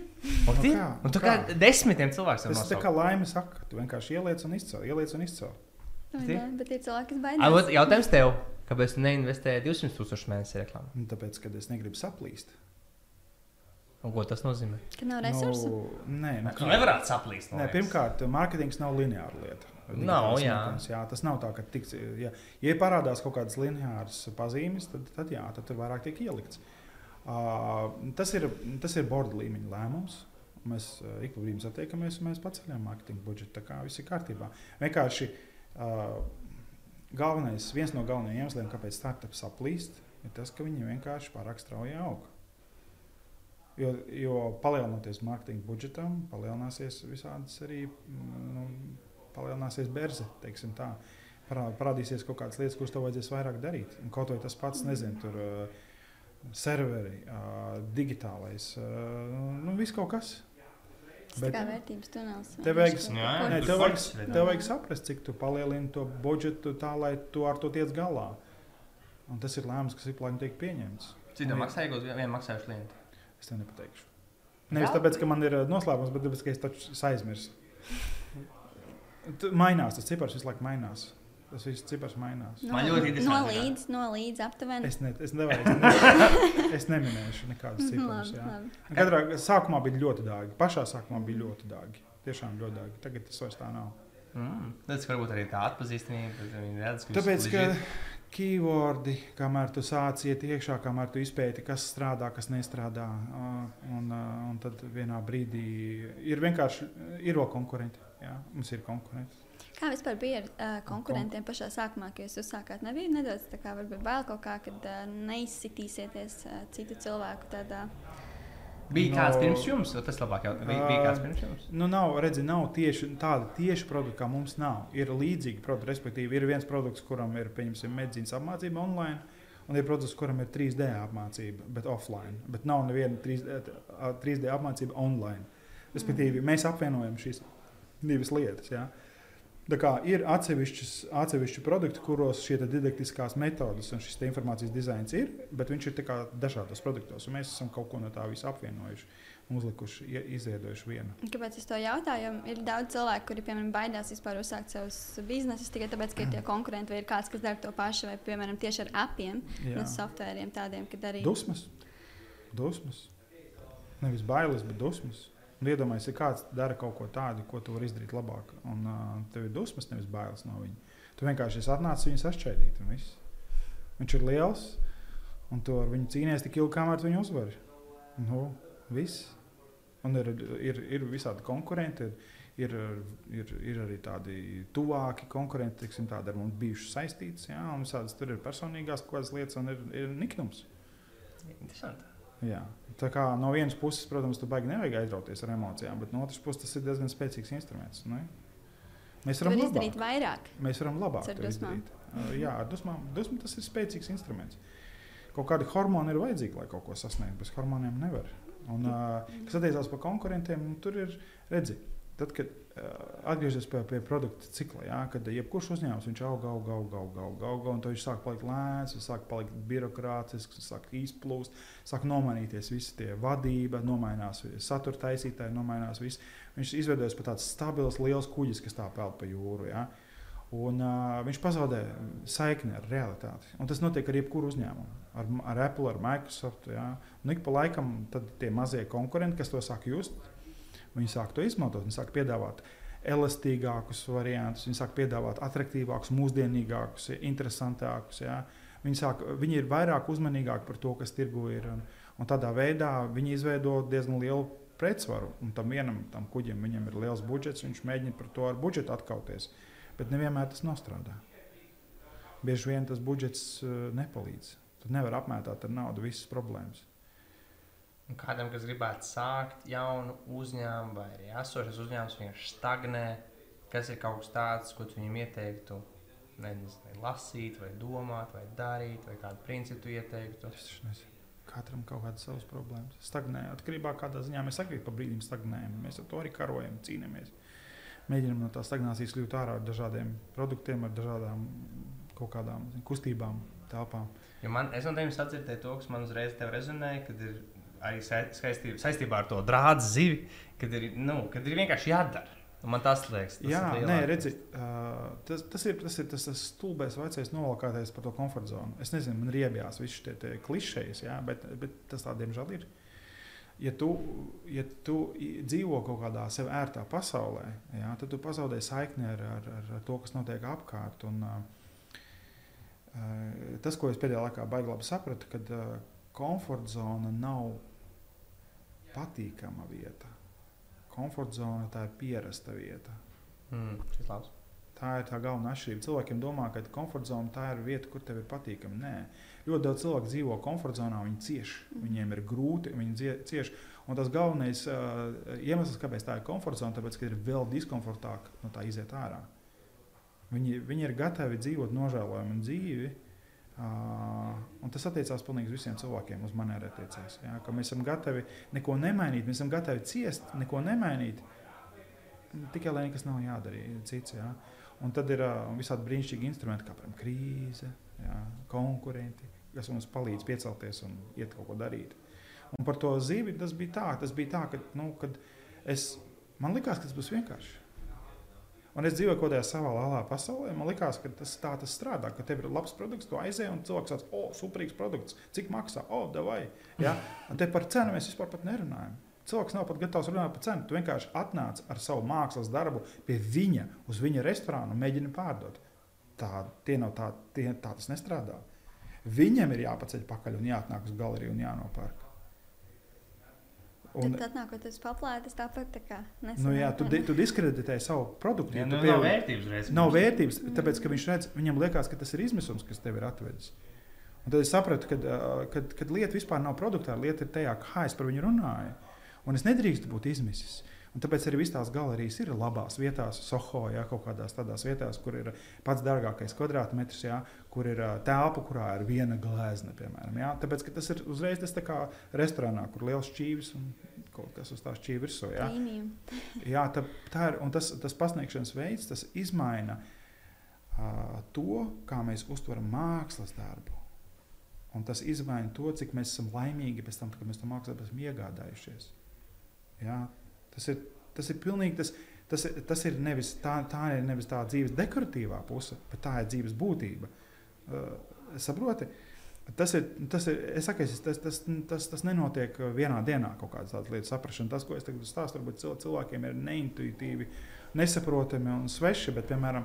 [0.51, 0.75] Ot ir.
[0.77, 0.89] kā?
[1.01, 1.55] Un tu Nu kā kā?
[1.57, 5.25] desmitiem cilvēkiem Tas ir tā kā laime saka, tu vienkārši ieliec un izcēl, ieliec un
[5.25, 5.55] izcēl.
[6.13, 6.37] Nu, Tie?
[6.37, 7.73] jā, Bet ir cilvēki, kas baidās.
[7.73, 8.35] Jautājums tev,
[8.69, 10.93] kāpēc tu neinvestēji 200 tūkstošu mēnesī reklāmā?
[10.97, 12.53] Un tāpēc, kad es negribu saplīst.
[14.07, 14.79] Un ko tas nozīmē?
[14.95, 15.69] Ka nav resursu.
[16.07, 17.55] Nu, nē, nu, Tu nevarētu saplīst.
[17.59, 19.73] Nē, pirmkārt, mārketings nav lineāra lieta.
[19.89, 20.55] Nav, jā.
[20.55, 21.01] marketings, jā.
[21.11, 22.31] Tas nav tā, ka tiks, ja,
[22.63, 26.63] ja parādās kaut kādas lineāras pazīmes, tad, tad jā, tad tur vairāk tiek ielikts.
[27.29, 28.47] Uh, tas, ir,
[28.81, 30.23] tas ir borda līmeņa lēmums.
[30.69, 33.57] Mēs uh, ik pa brīdim satiekamies un mēs paceļam mārketinga budžetu.
[33.59, 34.53] Tā kā viss ir kārtībā.
[34.79, 36.21] Vienkārši uh,
[37.19, 41.99] galvenais, viens no galvenajiem iemesliem, kāpēc startups saplīst, ir tas, ka viņi vienkārši pārāk strauji
[41.99, 42.29] aug.
[43.79, 48.65] Jo, jo palielinoties mārketinga budžetam, palielināsies visādas arī mm, nu,
[49.37, 50.25] palielināsies berze.
[50.43, 50.93] teiksim tā.
[51.49, 53.95] Parā- Parādīsies kaut kādas lietas, kuras tev vajadzēs vairāk darīt.
[54.03, 55.79] Un kaut vai tas pats, nezinu, tur uh,
[56.53, 58.85] serveri, uh, digitālais, uh,
[59.65, 60.35] nu, viss kaut kas.
[61.29, 62.53] Tas tā kā vērtības tunelis.
[62.65, 63.99] Tev vajag- Jā, Nē, tur tev vajag,
[64.35, 68.31] tev vajag saprast, cik tu palielini to budžetu tā, lai tu ar to tiec galā.
[69.29, 71.13] Un tas ir lēmums, kas ik laikam tiek pieņemts.
[71.37, 72.98] Cik tev maksāja, ja vienu maksājuši klientu?
[73.41, 74.05] Es tev nepateikšu.
[74.77, 77.55] Nevis tāpēc, ka man ir uh, noslēpums, bet tāpēc, ka es taču aizmirsu.
[79.41, 81.09] Tu- Mainās, tas cipars visu laiku mainās.
[81.49, 82.61] Tas viss cipars mainās.
[82.63, 84.89] No- Man ļoti interesanti No līdz, no līdz aptuveni.
[84.91, 88.35] Es, ne, es, nevaru, es, ne, es neminēšu nekādus ciparus.
[88.93, 90.53] Katrā sākumā bija ļoti dārgi.
[90.61, 92.05] Pašā sākumā bija ļoti dārgi.
[92.29, 93.01] Tiešām ļoti dārgi.
[93.07, 93.89] Tagad tas vairs tā nav.
[94.37, 94.75] Mm.
[94.91, 96.51] Tas varbūt arī tā atpazīstamība.
[96.83, 97.63] redz, ka Tāpēc, ka.
[98.33, 103.07] Keywordi, kamēr tu sāc iet iekšā, kamēr tu izpēti, kas strādā, kas nestrādā,
[103.97, 105.65] un, un tad vienā brīdī
[106.29, 106.89] ir vienkārši
[107.25, 108.05] ir vēl konkurenti.
[108.19, 109.45] Jā, mums ir konkurenti.
[109.79, 112.83] Kā vispār bija ar uh, konkurentiem pašā sākumā, kad jūs uzsākāt?
[112.83, 117.85] Nebija nedaudz tā kā varbūt bail kaut kā, kad uh, neizsitīsieties uh, citu cilvēku tādā.
[118.93, 121.67] Bija No- kāds pirms jums, vai tas labāk jau bija, bija kāds pirms jums?
[121.71, 124.87] Nu, nav, redzi, nav tieši tāda tieši produkta, kā mums nav.
[124.97, 129.19] Ir līdzīgi produkti, respektīvi, ir viens produkts, kuram ir, pieņemsim, medicīnas apmācība online,
[129.69, 132.39] un ir produkts, kuram ir 3D apmācība, bet offline.
[132.49, 133.61] Bet nav neviena 3D,
[134.01, 135.45] ā, 3D apmācība online.
[135.95, 137.43] Respektīvi, mēs apvienojam šīs
[138.01, 138.71] divas lietas.
[138.71, 138.87] Ja?
[138.89, 139.08] Kā
[140.09, 145.99] ir atsevišķi produkti, kuros šie didaktiskās metodes un šis informācijas dizains ir, bet viņš ir
[146.41, 147.29] dažādos produktos.
[147.29, 149.05] Mēs esam kaut ko no tā visa apvienojuši,
[149.51, 151.13] un uzlikuši, izveidojuši vienu.
[151.29, 152.33] Kāpēc es to jautāju?
[152.49, 156.45] Ir daudz cilvēku, kuri, piemēram, baidās vispār uzsākt savus biznesus tikai tāpēc, ka ir tie
[156.53, 160.53] konkurenti vai ir kāds, kas dara to pašu, vai, piemēram, tieši ar apiem, no softveriem
[160.55, 161.25] tādiem, kad arī.
[161.25, 161.67] Dusmas.
[162.57, 163.07] Dusmas.
[164.01, 165.27] Nevis bailes, bet dusmas.
[165.59, 169.17] Un iedomājieties, ja kāds dara kaut ko tādu, ko tu vari izdarīt labāk, un uh,
[169.35, 170.95] tev ir dusmas, nevis bailes no viņa.
[171.19, 172.79] Tu vienkārši esi atnācis viņu sašķēdīt.
[172.85, 173.17] un viss.
[173.99, 174.65] Viņš ir liels,
[175.51, 177.59] un tu ar viņu cīnies tik ilgi, kamēr viņu uzvari.
[178.29, 178.45] Nu,
[178.95, 179.27] viss.
[180.07, 180.31] Un ir,
[180.63, 182.07] ir, ir visādi konkurenti.
[182.59, 183.03] Ir, ir,
[183.39, 184.37] ir, ir arī tādi
[184.75, 187.51] tuvāki konkurenti, tiksim, tādi ar mums bijuši saistīti.
[187.53, 190.65] Jā, un visādas tur ir personīgās kaut kādas lietas, un ir, ir niknums.
[191.59, 192.07] Interesanti.
[192.47, 192.65] Jā.
[192.99, 196.41] Tā kā no vienas puses, protams, tu baigi nevajag aizrauties ar emocijām, bet no otras
[196.43, 198.03] puses tas ir diezgan spēcīgs instruments.
[198.11, 198.25] Ne?
[199.27, 199.69] Mēs Tu varam labāk.
[199.69, 200.51] izdarīt vairāk.
[200.67, 201.93] Mēs varam labāk to izdarīt.
[202.09, 203.05] Uh, Jā, ar dusmām.
[203.15, 204.59] Dusma tas ir spēcīgs instruments.
[205.37, 207.39] Kaut kādi hormoni ir vajadzīgi, lai kaut ko sasniegtu.
[207.39, 208.27] Bez hormoniem nevar.
[208.69, 211.15] Un, uh, kas attiecās par konkurentiem, nu, tur ir
[211.53, 211.77] redzi.
[212.19, 212.87] Tad, kad uh,
[213.31, 217.45] atgriežas pie, pie produkta cikla, jā, kad jebkurš uzņēmums viņš aug, aug, aug, aug, aug,
[217.47, 221.55] aug un viņš sāk palikt lēns, viņš sāk palikt birokrātisks, sāk izplūst,
[221.87, 226.19] sāk nomainīties visi tie vadība, nomainās satura taisītāji, nomainās viss.
[226.59, 229.69] Viņš izveidojas par tāds stabils, liels kuģis, kas tā peld pa jūru.
[229.71, 229.87] Jā.
[230.59, 231.83] Un, uh, viņš pazaudē
[232.27, 233.51] saikni ar realitāti.
[233.61, 234.99] Un tas notiek ar jebkuru uzņēmumu.
[235.21, 236.67] Ar, ar Apple, ar Microsoft.
[236.73, 236.89] Jā.
[237.23, 237.93] Un ik pa laikam
[238.41, 240.17] tie mazie konkurenti, kas to sāk just,
[240.97, 241.85] viņi sāk to izmantot.
[241.85, 242.65] Viņi sāk piedāvāt
[243.09, 248.23] elastīgākus variantus, viņi sāk piedāvāt attraktīvākus, mūsdienīgākus, interesantākus.
[248.25, 248.43] Jā.
[248.83, 251.67] Viņi, sāk, viņi ir vairāk uzmanīgāki par to, kas tirgu ir.
[251.71, 251.83] Un,
[252.19, 254.47] Un tādā veidā viņi izveido diezgan lielu
[254.79, 255.31] pretsvaru.
[255.43, 259.51] Un tam vienam tam kuģim ir liels budžets, viņš mēģina par to ar budžetu atkauties.
[259.99, 261.15] Bet nevienmēr tas nostrādā.
[262.43, 264.51] Bieži vien tas budžets uh, nepalīdz.
[264.83, 266.85] Tu nevari apmētāt ar naudu visas problēmas.
[268.09, 273.05] Un kādam, kas gribētu sākt jaunu uzņēmumu, vai arī esošas uzņēmums, vienkārši stagnē,
[273.73, 275.77] kas ir kaut kas tāds, ko viņam ieteiktu,
[276.41, 280.53] nezinu, lasīt, vai domāt, vai darīt, vai kādu principu ieteiktu.
[280.55, 281.15] Es nezinu.
[281.49, 282.97] Katram kaut kādas savas problēmas.
[283.05, 283.55] Stagnējam.
[283.57, 285.79] Atkarībā no kādā ziņā mēs arī pa brīdim stagnējam.
[285.85, 287.31] Mēs ar to arī karojam, cīnāmies.
[288.09, 291.45] Mēģinām no tā stagnācijas kļūt ārā ar dažādiem produktiem, ar dažādām
[292.17, 293.41] kaut kādām kustībām,
[293.73, 294.09] telpām.
[294.43, 297.41] Jo man, es no tevis atdzirdēju to, kas man uzreiz rezonēja, kad ir
[297.85, 300.19] arī saistībā, saistībā ar to drāzu zivi,
[300.59, 302.39] kad ir, nu, kad ir vienkārši jādara.
[302.67, 306.25] Man tas liekas, tas Jā, ir nē, redzi, uh, tas, tas ir tas, ir, tas,
[306.27, 308.75] tas stulbais vecais novalkātais par to komforta zonu.
[308.83, 312.67] Es nezinu, man ir iebjās visi šie klišejas, jā, bet, bet tas tā diemžēl ir.
[313.63, 313.93] Ja tu,
[314.51, 317.47] ja tu dzīvo kaut kādā sev ērtā pasaulē,
[317.79, 321.07] jā, tad tu pazaudē saikni ar, ar, ar, ar to, kas notiek apkārt.
[321.07, 321.39] Un, uh,
[323.63, 325.79] tas, ko es pēdējā laikā baigi labi sapratu, kad uh,
[326.19, 327.55] komforta zona nav
[328.95, 330.19] patīkama vieta
[330.99, 332.95] komforta zona, tā ir pierasta vieta.
[333.55, 333.79] Mm,
[334.79, 335.85] tā ir tā galvenā atšķirība.
[335.87, 338.79] Cilvēkiem domā, ka komforta zona tā ir vieta, kur tev ir patīkami.
[338.83, 338.93] Nē,
[339.49, 343.53] ļoti daudz cilvēku dzīvo komforta zonā, viņi cieš, viņiem ir grūti, viņi cieš.
[343.89, 348.29] Un tas galvenais uh, iemesls, kāpēc tā ir komforta zona, tāpēc, ka ir vēl diskomfortāk
[348.43, 349.23] no tā iziet ārā.
[350.29, 352.91] Viņi, viņi ir gatavi dzīvot nožēlojumu dzīvi,
[353.59, 357.17] Uh, tas attiecās pilnīgi uz visiem cilvēkiem, uz maniem attiecās.
[357.25, 358.23] Ja, mēs esam gatavi
[358.55, 361.19] neko nemainīt, mēs esam gatavi ciest, neko nemainīt.
[362.55, 364.15] Tikai lai nekas nav jādara cits.
[364.15, 364.29] Ja.
[364.85, 367.73] Un tad ir uh, visādi brīnišķīgi instrumenti, kā piemēram krīze,
[368.05, 368.19] ja,
[368.53, 371.97] konkurenti, kas mums palīdz piecelties un iet kaut ko darīt.
[372.55, 374.93] Un par to zīvi tas bija tā, tas bija tā ka, nu,
[375.67, 375.97] es,
[376.39, 377.57] man likās, ka tas būs vienkārši.
[378.79, 380.53] Un es dzīvoju kaut kādā savā lielā pasaulē.
[380.55, 383.65] Man liekas, ka tas tā tas strādā, ka tev ir labs produkts, tu aizēji un
[383.67, 386.45] cilvēks saka, o, superīgs produkts, cik maksā, o, oh, vai.
[386.79, 386.95] Ja?
[387.27, 388.95] Un te par cenu mēs vispār nerunājam.
[389.29, 390.65] Cilvēks nav pat gatavs runāt par cenu.
[390.65, 395.59] Tu vienkārši atnāc ar savu mākslas darbu pie viņa, uz viņa restorānu un mēģini pārdot.
[396.19, 398.39] Tā, tie nav tā, tie, tā tas nestrādā.
[399.19, 402.08] Viņam ir jāpaceļ pakaļ un jāatnāk uz galeriju un jānopērk.
[404.07, 406.45] Un, tad, nākot uz paplātes, tāpat tā kā nesanāk.
[406.45, 408.59] Nu, jā, tu, di, tu diskreditē savu produktu.
[408.61, 408.93] Jā, nu, pie...
[408.93, 409.49] Nav vērtības.
[409.55, 410.55] Reiz, nav vērtības, mm.
[410.59, 413.53] tāpēc, ka viņš redz, viņam liekas, ka tas ir izmisums, kas tev ir atvedis.
[414.25, 418.11] Un tad es sapratu, ka lieta vispār nav produktā, lieta ir tajā, kā es par
[418.11, 418.75] viņu runāju.
[419.29, 420.61] Un es nedrīkstu būt izmisis.
[420.97, 424.99] Un tāpēc arī visas tās galerijas ir labās vietās, Soho, jā, kaut kādās tādās vietās,
[425.03, 425.31] kur ir
[425.67, 427.19] pats dārgākais kvadrātmetrs, jā,
[427.53, 430.17] kur ir telpa, kurā ir viena glezna, piemēram.
[430.23, 430.33] Jā.
[430.43, 431.83] Tāpēc tas ir uzreiz tas kā
[432.17, 433.69] restorānā, kur liels šķīvis un
[434.17, 435.33] kaut kas uz tā šķīvi virsū.
[435.37, 435.49] Jā,
[436.55, 437.41] jā tā, tā ir.
[437.45, 443.77] Un tas, tas pasniegšanas veids, tas izmaina uh, to, kā mēs uztveram mākslas darbu.
[444.77, 448.01] Un tas izmaina to, cik mēs esam laimīgi pēc tam, kad mēs to mākslā esam
[448.05, 448.91] iegādājušies.
[449.83, 450.03] Jā,
[450.59, 450.81] Tas ir,
[451.15, 451.95] tas ir pilnīgi tas.
[452.29, 456.27] Tas, tas ir nevis tā, tā ir nevis tā dzīves dekoratīvā puse, bet tā ir
[456.29, 457.09] dzīves būtība.
[457.09, 457.87] Uh,
[458.37, 458.85] saproti?
[459.57, 461.39] Tas ir, tas ir, saku, tas, tas,
[461.71, 464.53] tas, tas nenotiek vienā dienā, kaut kādas tādas lietas saprašana.
[464.53, 467.31] Tas, ko es tagad stāstu, varbūt cilvēkiem ir neintuitīvi,
[467.81, 469.65] nesaprotami un sveši, bet, piemēram,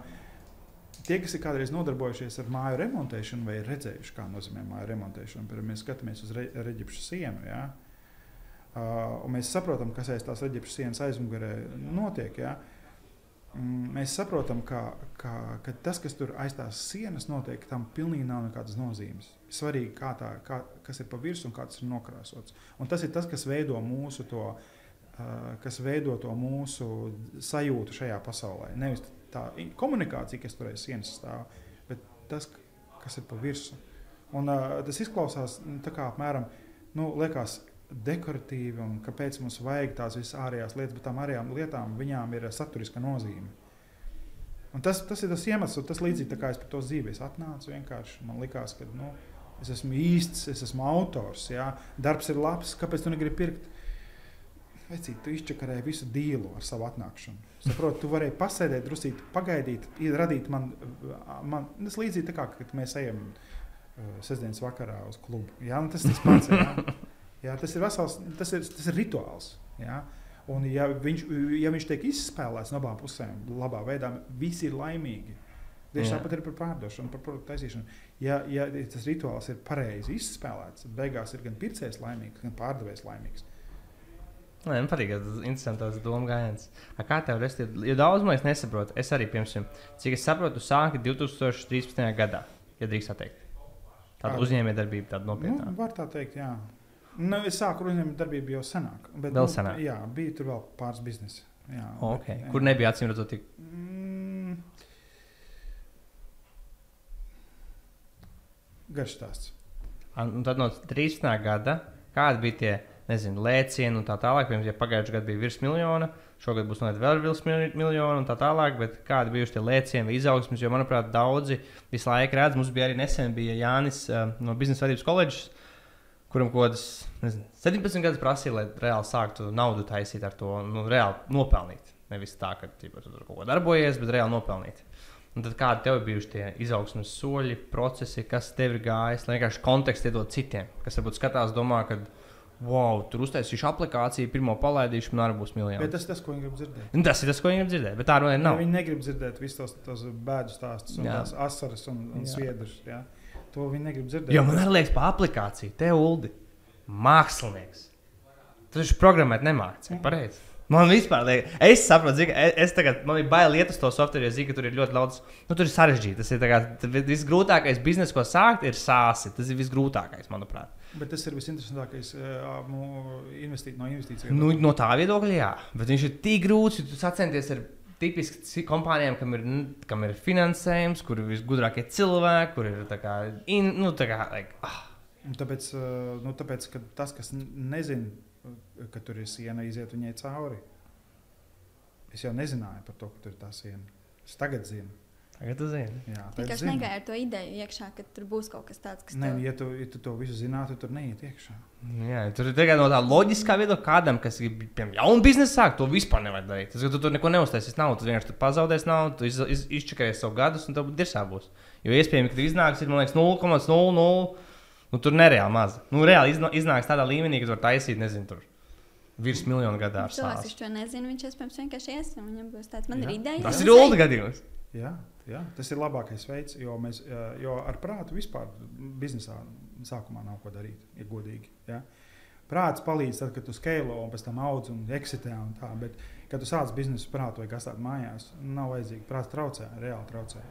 [1.02, 5.74] tie, kas ir kādreiz nodarbojušies ar māju remontēšanu vai redzējuši, kā nozīmē māju remontēšanu, piemēram,
[5.74, 7.44] mēs skatāmies uz re, reģipšu sienu.
[7.50, 7.66] Ja?
[7.68, 7.83] Uh,
[8.74, 11.52] mēs saprotam, kas aiz tās Eģiptes sienas aizmugurē
[11.94, 12.38] notiek.
[12.42, 12.56] Ja?
[13.54, 14.82] Mm, mēs saprotam, ka,
[15.20, 19.28] ka, ka tas, kas tur aiz tās sienas notiek, tam pilnīgi nav nekādas nozīmes.
[19.54, 22.56] Svarīgi, kā tā, kā, kas ir pa virsmu un kā tas ir nokrāsots.
[22.82, 26.88] Un tas ir tas, kas veido mūsu, to, uh, kas veido to mūsu
[27.46, 28.72] sajūtu šajā pasaulē.
[28.82, 29.46] Nevis tā
[29.78, 31.46] komunikācija, kas tur aiz sienas stāv,
[31.92, 32.02] bet
[32.34, 32.50] tas,
[33.04, 33.78] kas ir pa virsmu.
[34.34, 36.50] Un, uh, tas izklausās nu, tā kā apmēram,
[36.98, 37.60] nu, liekas,
[38.06, 42.48] dekoratīvi un kāpēc mums vajag tās visas ārējās lietas, bet tām ārējām lietām viņām ir
[42.54, 43.52] saturiska nozīme.
[44.74, 47.70] Un tas, tas ir tas iemesls, tas līdzīgi kā es par to dzīvi atnācu.
[47.76, 49.12] Vienkārši man likās, ka nu,
[49.62, 51.70] es esmu īsts, es esmu autors, jā,
[52.02, 53.70] darbs ir labs, kāpēc tu negribi pirkt?
[54.90, 57.54] Vecīt, tu izčakarēji visu dīlu ar savu atnākšanu.
[57.64, 59.88] Saproti, tu varēji pasēdēt, drusīt, pagaidīt,
[60.18, 60.74] radīt man,
[61.50, 65.54] man tas līdzīgi kā, kad mēs ejam uh, sestdienas vakarā uz klubu.
[65.64, 66.52] Jā, nu tas tas pats.
[66.52, 66.68] Jā.
[67.44, 69.54] Jā, tas ir vesels, tas ir, tas ir rituāls.
[69.82, 70.02] Jā.
[70.52, 71.24] Un, ja viņš,
[71.60, 75.36] ja viņš tiek izspēlēts no abām pusēm, labā veidā, visi ir laimīgi.
[75.94, 77.84] Tieši tāpat ir par pārdošanu, par produktu taisīšanu.
[78.24, 83.46] Ja, ja tas rituāls ir pareizi izspēlēts, beigās ir gan pircējs laimīgs, gan pārdevējs laimīgs.
[84.64, 86.70] Nē, man patīk, tas interesants domu gājiens.
[87.08, 87.68] Kā tev resti?
[87.84, 88.96] Jo daudz man es nesaprotu.
[89.00, 89.66] Es arī, piemēram,
[90.00, 92.00] cik es saprotu, sāki 2013.
[92.18, 92.46] gadā,
[92.80, 93.42] ja drīkst tā teikt.
[94.24, 95.74] Tāda uzņēmējdarbība, tāda Nu, nopietna.
[95.78, 96.54] var tā teikt, jā.
[97.18, 99.10] Nu, es sāku uzņēmēt darbību jau senāk.
[99.14, 99.78] Bet, Vēl nu, senāk?
[99.84, 101.44] Jā, bija tur vēl pāris biznesi.
[101.70, 102.40] Jā, O, bet, okay.
[102.42, 102.52] jā.
[102.52, 104.58] Kur nebija acīm redzot, tik Mm.
[108.94, 109.52] Garš stāsts.
[110.22, 111.24] Un tad no 13.
[111.42, 111.80] gada,
[112.14, 112.74] kādi bija tie
[113.10, 116.12] nezinu, lēcieni un tā tālāk, piemēram, ja pagājušajā gadā bija virs miljona,
[116.44, 120.06] šogad būs noteikti vēl virs mil- miljona un tā tālāk, bet kādi bija tie lēcieni
[120.08, 121.58] vai izaugsmes, jo, manuprāt, daudzi
[121.92, 125.50] visu laiku redz, mums bija arī nesen bija Jānis uh, no biznesa vadības koledžas,
[126.34, 126.84] kuram kaut kādas
[127.24, 131.94] nezinu, 17 gadus prasīja, lai reāli sāktu naudu taisīt ar to, nu, reāli nopelnīt.
[132.14, 134.84] Nevis tā, ka tīpa, tu tur kaut ko darbojies, bet reāli nopelnīt.
[135.34, 139.40] Un tad kādi tev ir bijuši tie izaugsmes soļi, procesi, kas tev ir gājis, lai
[139.40, 141.98] vienkārši kontekstu iedod citiem, kas varbūt skatās, domā, ka,
[142.64, 145.80] wow, tur uztaisīšu aplikāciju, pirmo palaidīšu, man arī būs miljoni.
[145.82, 146.94] Bet tas ir tas, ko viņi grib dzirdēt.
[146.94, 148.60] Un Tas ir tas, ko viņi grib dzirdēt, bet tā Nu, nav.
[148.62, 152.78] viņi negrib dzirdēt visus tos, tos bēdu stāstus, un tās asaras un, un sviedrus.
[152.86, 153.02] Jā.
[153.54, 154.34] To viņi negrib dzirdēt.
[154.34, 156.32] Jo man arī liekas, pa aplikāciju, te ULDI,
[157.06, 157.86] mākslinieks.
[158.74, 160.00] Tu taču programmēt nemāci.
[160.02, 160.42] Pareizi.
[160.74, 163.92] Man vispār liekas, es saprotu, zinu, es, es tagad, man ir bail iet uz to
[163.94, 166.18] softveru, jo zinu, ka tur ir ļoti daudz, nu, tur ir sarežģīti.
[166.22, 166.60] Tas ir kā,
[167.12, 169.34] visgrūtākais bizness, ko sākt, ir sāsi.
[169.36, 170.72] Tas ir visgrūtākais, manuprāt.
[170.98, 172.14] Bet tas ir visinteresantākais
[172.72, 172.88] nu,
[173.44, 174.38] investīt, no investīcijām.
[174.40, 175.54] Nu, no tā viedokļa, jā.
[175.78, 177.64] Bet viņš ir tik grūts, ja tu sacenties ar
[178.04, 179.46] tipiski kompānijām, kam ir,
[179.90, 183.16] kam ir finansējums, kur ir visgudrākie cilvēki, kur ir tā kā,
[183.52, 184.82] in, nu, tā kā, like, ah.
[185.24, 188.10] Un Tāpēc, uh, nu, tāpēc, ka tas, kas nezina,
[188.44, 190.60] uh, ka tur ir siena, iziet viņai cauri.
[192.14, 193.88] Es jau nezināju par to, ka tur ir tā siena.
[194.28, 194.92] Es tagad zinu.
[195.40, 196.02] Tagad tu zini.
[196.08, 199.18] Jā, tagad Vienkārši negāja ar to ideju iekšā, ka tur būs kaut kas tāds, kas
[199.20, 201.56] Nē, tev- ja tu, ja tu to visu zinātu, tur neiet iekšā.
[202.08, 205.76] Jā, tur ir tikai no tā loģiskā viedokļa, kādam, kas grib piemēram jaunu biznesu sākt,
[205.82, 206.72] to vispār nevajag darīt.
[206.72, 210.24] Tas, ka tu tur neko neuztaisīsi naudu, tu vienkārši pazaudēsi naudu, tu iz, iz, izčakarēsi
[210.24, 211.50] savu gadus, un tev dirsā būs.
[211.84, 214.36] Jo iespējams, ka tu iznāks, ir, man liekas, 0,00.
[214.94, 215.80] Nu, tur nereāli maz.
[215.90, 218.44] Nu, reāli iznāks tādā līmenī, ka tu vari taisīt, nezinu, tur
[219.18, 222.70] virs miljonu gadā ar Cilvēks, kurš to nezina, viņš iespējams vienkārši ies, un viņam būs
[222.72, 223.10] tāds, man Jā.
[223.10, 223.42] ir ideja.
[223.46, 224.42] Tas un ir Ulda eju." gadījums.
[224.74, 224.94] Jā,
[225.30, 227.04] jā, tas ir labākais veids, jo, mēs,
[227.42, 228.50] jo ar prātu vispār
[229.02, 229.38] biznesā
[229.88, 231.52] sākumā nav ko darīt, ja godīgi.
[231.68, 231.82] Jā.
[232.50, 235.96] Prāts palīdz tad, kad tu skalo un pēc tam audz un eksitē un tā, bet,
[236.32, 239.08] kad tu sāc biznesu prātu vai kas tāds mājās, nav vajadzīgi.
[239.10, 240.44] Prāts traucē, reāli traucē.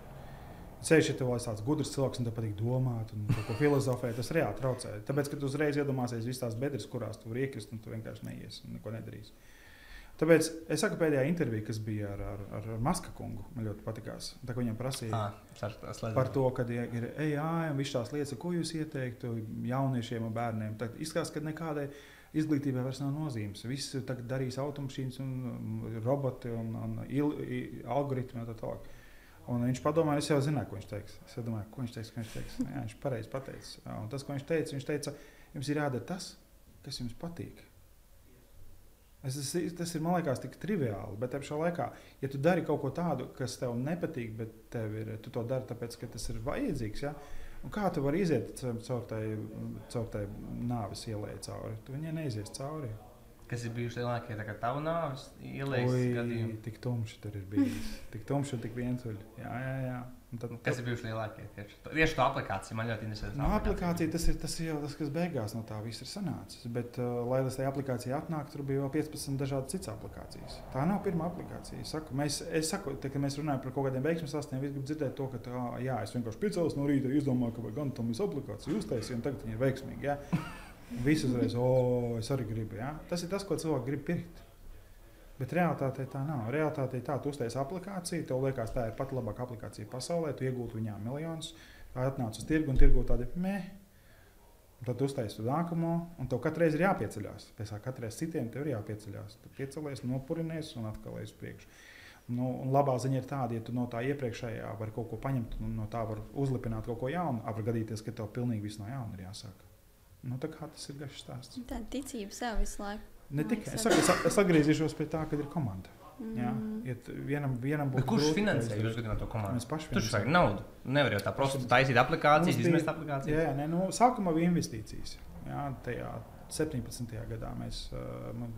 [0.83, 4.33] Ceļš, ja tev ir tāds gudrs cilvēks, un tev patīk domāt, un ko filozofēt, tas
[4.35, 4.97] reāli traucē.
[5.07, 8.27] Tāpēc, ka tu uzreiz iedomāsies visas tās bedres, kurās tu vari iekrist, un tu vienkārši
[8.27, 9.37] neies un neko nedarīsi.
[10.23, 13.83] Tāpēc es saku, pēdējā intervijā, kas bija ar, ar, ar, ar Maska kungu, man ļoti
[13.83, 14.29] patīkās.
[14.47, 18.12] Tā kā viņam prasīja Ah, tas tas par to, ka ir AI un visas tās
[18.14, 19.33] lietas, ko jūs ieteiktu
[19.66, 20.77] jauniešiem un bērniem.
[20.79, 21.89] Tad izskatās, ka nekādai
[22.39, 23.64] izglītībai vairs nav nozīmes.
[23.66, 27.61] Viss tagad darīs automašīnas, un roboti un, un il, i,
[27.99, 28.87] algoritmi un tā tālāk.
[29.51, 31.18] Un viņš padomāja, es jau zināju, ko viņš teiks.
[31.27, 32.14] Es domāju, ko viņš teiks.
[32.14, 32.61] Ko viņš, teiks.
[32.62, 33.99] Jā, viņš pareizi pateica.
[33.99, 35.16] Un tas, ko viņš teica, viņš teica,
[35.57, 36.33] jums ir jādara tas,
[36.87, 37.66] kas jums patīk.
[39.23, 41.85] Es, tas, tas ir, man liekas, tik triviāli, bet pašā laikā,
[42.25, 45.68] ja tu dari kaut ko tādu, kas tev nepatīk, bet tev ir, tu to dari
[45.68, 47.14] tāpēc, ka tas ir vajadzīgs, ja?
[47.62, 49.23] un kā tu vari iziet caur tai,
[49.93, 50.25] caur tai
[50.66, 51.79] nāves ielai cauri?
[51.87, 52.91] Tu viņai neizies cauri.
[53.53, 55.29] Kas ir bijuši lielākie tā kā tavu nāves
[56.16, 56.57] gadījumi?
[56.64, 57.93] tik tumši tur ir bijis.
[58.14, 59.27] Tik tumši un tik vientuļi.
[59.43, 59.99] Jā, jā, jā.
[60.41, 61.74] Tad, Kas ir bijuši lielākie tieši?
[61.85, 63.33] Tieši tā aplikācija man ļoti interesē.
[63.37, 66.64] No aplikācija tas ir, tas ir jau tas, kas beigās no tā viss ir sanācis.
[66.72, 70.57] Bet, uh, lai tas tajā aplikācijā atnāktu, tur bija vēl 15 dažādas citas aplikācijas.
[70.72, 71.85] Tā nav pirmā aplikācija.
[71.89, 74.89] Saku, mēs, es saku, te, kad mēs runājam par kaut kādiem veiksmēm sasniegumiem, visi grib
[74.89, 78.24] dzirdēt to, ka tā, jā, es vienkārši piecēlos no rīta, izdomāju, ka gan tam visu
[78.24, 80.09] aplikāciju uztaisīt, un tagad viņi ir veiksmīgi.
[80.09, 80.16] Jā.
[81.05, 81.68] Visi uzreiz, o,
[82.20, 82.80] es arī gribu.
[82.80, 82.95] Jā.
[83.12, 84.41] Tas ir tas, ko cilvēki grib pirkt.
[85.39, 86.49] Bet realitātē tā nav.
[86.55, 90.78] Realitātē tā, tu uztaisīji aplikāciju, tev liekas, tā ir pati labākā aplikācija pasaulē, tu iegūti
[90.78, 91.55] viņā miljonus,
[91.99, 93.57] atnāc uz tirgu un tirgu tādu mē.
[94.83, 97.53] Un Tad tu uztaisīji nākamo, un tev katru reizi ir jāpieceļās.
[97.59, 99.37] Pēc tam katrai citiem tev ir jāpieceļās.
[99.43, 101.68] Tu piecelies, nopurinies un atkal uz priekšu.
[102.35, 105.76] Nu, labā ziņa ir tāda, ja tu no tā iepriekšējā vari kaut ko paņemt, un
[105.78, 107.43] no tā var uzlipināt kaut ko jaunu.
[107.47, 109.62] Var gadīties, ka tev pilnīgi viss no jauna ir jāsāk.
[110.22, 111.62] Nu, tā kā tas ir garš stāsts.
[111.66, 113.12] Tāda ticība sev visu laiku.
[113.33, 115.89] Ne tikai es, saku, es, es atgriezīšos pie tā, ka ir komanda.
[116.37, 116.83] Jā, Mm.
[116.87, 119.57] iet vienam, vienam būtu kurš grūti finansē jūs gadījumā to komandu?
[119.57, 120.62] Mēs paši Tur vajag naudu.
[120.85, 123.33] Nevar jau tā prosti taisīt aplikācijas, bija- izmest aplikācijas.
[123.33, 125.16] Jā, jā nē, nu, sākumā bija investīcijas.
[125.49, 126.11] Jā, tajā
[126.53, 127.24] 17.
[127.33, 127.80] gadā mēs,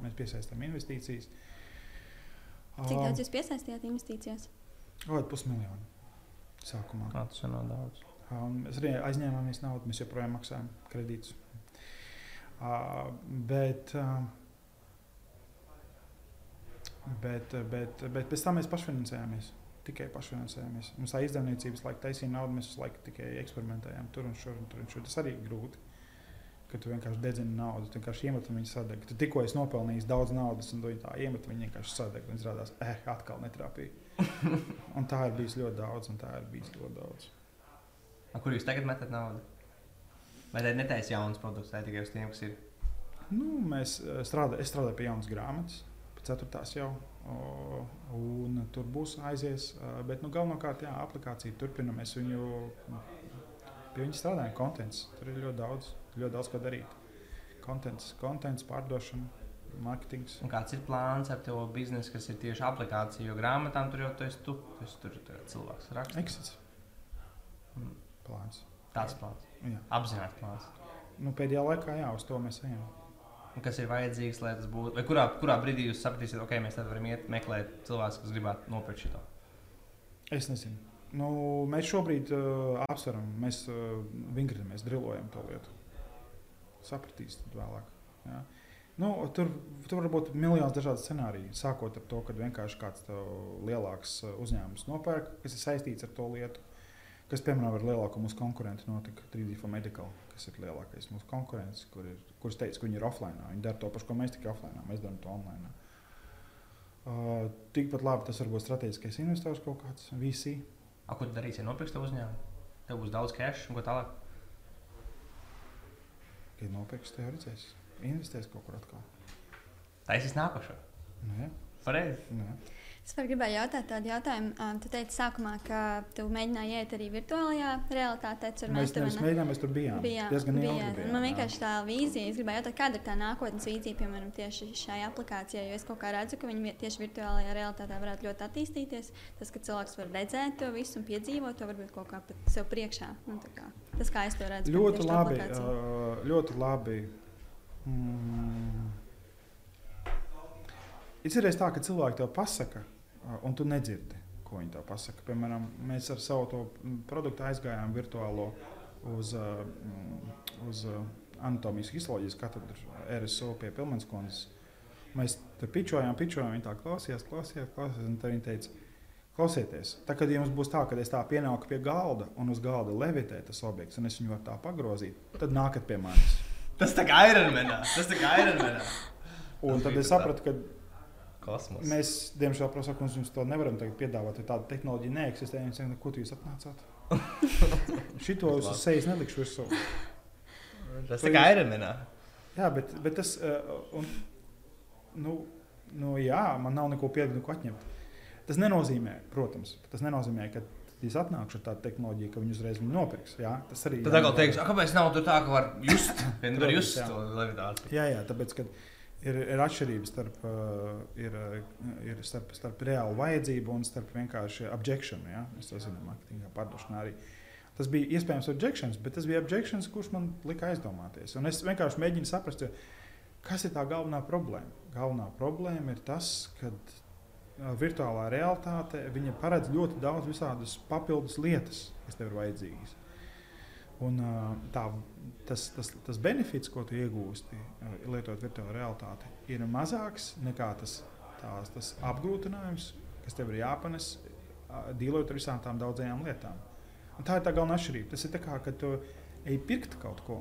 [0.03, 1.29] mēs piesaistām investīcijas.
[2.85, 4.49] Cik daudz jūs piesaistījāt investīcijās?
[5.07, 5.87] Kaut pusmiljonu.
[6.64, 7.09] Sākumā.
[7.14, 8.03] Jā, tas jau nav daudz.
[8.35, 11.33] Mēs arī aizņēmāmies naudu, mēs joprojām maksājam kredītus.
[12.61, 13.11] Uh,
[13.47, 14.22] bet, uh,
[17.23, 19.51] bet, bet, bet pēc tam mēs pašfinansējāmies.
[19.85, 20.95] Tikai pašfinansējāmies.
[20.97, 24.71] Mums tā izdevniecības laika taisīja naudu, mēs visu laiku tikai eksperimentējām tur un šur un
[24.73, 24.81] tur.
[24.81, 25.05] Un šur.
[25.05, 25.83] Tas arī ir grūti.
[26.71, 29.05] Ka tu vienkārši dedzini naudu, tu vienkārši iemet un viņa sadeg.
[29.07, 32.27] Tu tikko esi nopelnījis daudz naudas, un tu viņu tā iemet, viņa vienkārši sadeg.
[32.31, 33.93] Un izrādās, eh, atkal netrāpīja.
[34.99, 37.29] un tā ir bijis ļoti daudz, un tā ir bijis ļoti daudz.
[38.35, 39.45] A, kur jūs tagad metat naudu?
[40.55, 42.57] Vai tā ir netaisa jauns produkts, vai tikai uz tiem, kas ir?
[43.35, 45.83] Nu, mēs strādājam, es strādāju pie jaunas grāmatas,
[46.27, 46.91] ceturtās jau.
[48.14, 49.72] Un tur būs aizies.
[50.09, 51.95] Bet nu, galvenokārt, jā, aplikācija turpina.
[51.97, 52.49] Mēs viņu
[53.95, 54.53] pie viņa strādājam.
[54.59, 55.07] Kontents.
[55.18, 57.01] Tur ir ļoti daudz, ļoti daudz ko darīt.
[57.64, 59.45] Kontents, kontents pārdošana,
[59.85, 60.37] mārketings.
[60.45, 63.27] Un kāds ir plāns ar to biznesu, kas ir tieši aplikācija?
[63.31, 66.20] Jo grāmatām tur jau tu esi tu, tu esi tur tur cilvēks raksta.
[66.20, 66.57] Exits.
[67.79, 67.95] Mm.
[68.27, 68.61] Plāns.
[68.95, 69.49] Tāds plāns.
[69.64, 69.81] Jā.
[69.97, 70.68] Apzināti plāns.
[71.18, 72.85] Nu, pēdējā laikā, jā, uz to mēs ejam.
[73.63, 74.97] Kas ir vajadzīgs, lai tas būtu?
[74.97, 78.73] Vai kurā, kurā brīdī jūs sapratīsiet, ok, mēs tad varam iet meklēt cilvēkus, kas gribētu
[78.73, 79.21] nopirkt šo?
[80.35, 80.75] Es nezinu.
[81.15, 81.29] Nu,
[81.71, 84.01] mēs šobrīd uh, apsveram, mēs uh,
[84.35, 85.77] vingrinamies, drilojam to lietu.
[86.85, 87.87] Sapratīs vēlāk.
[88.27, 88.41] Jā.
[88.99, 89.49] Nu, tur,
[89.91, 91.55] tur var būt miljonus dažādu scenāriju.
[91.57, 93.07] Sākot ar to, ka vienkārši kāds
[93.67, 96.63] lielāks uzņēmums nopērk, kas ir saistīts ar to lietu.
[97.35, 101.80] Kas, piemēram, ar lielāko mūsu konkurentu notika 3D for Medical, kas ir lielākais mūsu konkurents,
[101.91, 103.41] kur ir, kurš teica, ka viņi ir offline.
[103.49, 105.72] Viņi dara to pašu, ko mēs tikai offline, mēs darām to online.
[107.03, 110.55] Uh, tikpat labi tas var būt strateģiskais investors kaut kāds VC.
[111.09, 112.55] A, ko tu darīsi, ja nopirksi to uzņēmumu?
[112.87, 114.14] Tev būs daudz cash un ko tālāk.
[116.61, 117.66] Kad nopirks, tev redzēs,
[118.12, 119.03] investēs kaut kur atkal.
[120.07, 120.78] Taisīs nākošo.
[121.26, 121.51] Nu, jā.
[121.82, 122.39] Pareizi.
[123.05, 124.55] Es varu gribēju jautāt tādu jautājumu.
[124.65, 125.79] Um, tu teici sākumā, ka
[126.17, 128.49] tu mēģināji iet arī virtuālajā realitātē.
[128.57, 129.99] Tur Mēs nevis mēģinājām, mēs tur bijām.
[130.01, 130.31] bijām.
[130.33, 130.95] Diezgan bijāt.
[130.97, 134.71] bijām, Man vienkārši tā vīzija, es gribēju jautāt, kāda ir tā nākotnes vīzija, piemēram, tieši
[134.81, 135.67] šai aplikācijai.
[135.69, 139.13] Jo es kaut kā redzu, ka viņi vi- tieši virtuālajā realitātē varētu ļoti attīstīties.
[139.39, 142.65] Tas, ka cilvēks var redzēt to visu un piedzīvot to varbūt kaut kā pat sev
[142.73, 143.11] priekšā.
[143.27, 145.37] Nu, kā, tas, kā es to redzu, Ļoti labi.
[145.61, 146.99] Uh, ļoti labi.
[147.85, 148.89] Mm.
[151.25, 152.83] Izcerēs tā, ka cilvēki tev pasaka,
[153.43, 155.25] un tu nedzirdi, ko viņi tev pasaka.
[155.27, 158.51] Piemēram, mēs ar savu mm, produktu aizgājām virtuālo
[159.14, 160.35] uz, mm,
[160.70, 160.85] uz
[161.41, 164.49] anatomijas histoloģijas katedru RSO pie Pilmanas kundzes.
[165.14, 168.81] Mēs tur pičojām, pičojām, viņi tā klausījās, klausījās, klausījās, un tad viņi teica,
[169.35, 172.93] Klausieties, tā, kad jums būs tā, ka es tā pienāku pie galda un uz galda
[172.95, 176.37] levitē tas objekts, un es viņu varu tā pagrozīt, tad nākat pie manis.
[176.79, 177.81] Tas tā kā Ironmanā.
[177.97, 178.85] Tas tā kā Ironmanā.
[179.66, 180.55] Un tad es sapratu, ka
[181.45, 181.84] Kosmos.
[181.88, 185.62] mēs, diemžēl, prasakām, jums to nevaram piedāvāt, jo tāda tehnoloģija neeksistē.
[185.64, 186.84] Viņi saka, ko jūs atnācāt?
[188.24, 189.66] Šito uz sejas nelikšu virsū.
[191.09, 191.90] Tas tā kā Ironmanā.
[192.55, 194.07] Jā, bet, bet tas, uh, un,
[195.20, 195.40] nu,
[195.99, 197.90] nu, jā, man nav neko piedāvāt, neko atņemt.
[198.49, 200.62] Tas nenozīmē, protams, tas nenozīmē, ka
[201.05, 203.36] es atnākšu ar tādu tehnoloģiju, ka viņi uzreiz viņu nopirks.
[203.40, 206.24] Jā, tas arī Tad atkal teiks, "A, kāpēc nav tur tā, ka var just,
[206.62, 207.09] var just jā.
[207.09, 207.92] to levitāciju.
[207.92, 208.66] Jā, jā, tāpēc, ka
[209.25, 214.68] ir, ir atšķirības starp, uh, ir, uh, ir starp, starp reālu vajadzību un starp vienkārši
[214.72, 215.25] objection.
[215.31, 215.45] Ja?
[215.57, 217.14] Mēs to zinām, mārketingā pārdošanā arī.
[217.75, 221.35] Tas bija iespējams objektions, bet tas bija objektions, kurš man lika aizdomāties.
[221.41, 222.66] Un es vienkārši mēģinu saprast,
[223.45, 224.70] kas ir tā galvenā problēma.
[224.95, 229.03] Galvenā problēma ir tas, ka uh, virtuālā realitāte
[229.41, 232.95] paredz ļoti daudz visādas papildus lietas, kas tev ir vajadzīgas.
[234.05, 234.21] Un,
[234.75, 234.85] tā,
[235.49, 237.59] tas, tas, tas benefits, ko tu iegūsti,
[238.11, 240.99] lietojot virtuālo realitāti, ir mazāks nekā tas,
[241.41, 242.91] tās, tas apgrūtinājums,
[243.25, 244.17] kas tev ir jāpanes,
[244.99, 246.59] dīlojot ar visām tām daudzajām lietām.
[247.19, 248.11] Un tā ir tā galvenā atšķirība.
[248.11, 248.91] Tas ir kā, kad tu
[249.47, 250.41] ej pirkt kaut ko.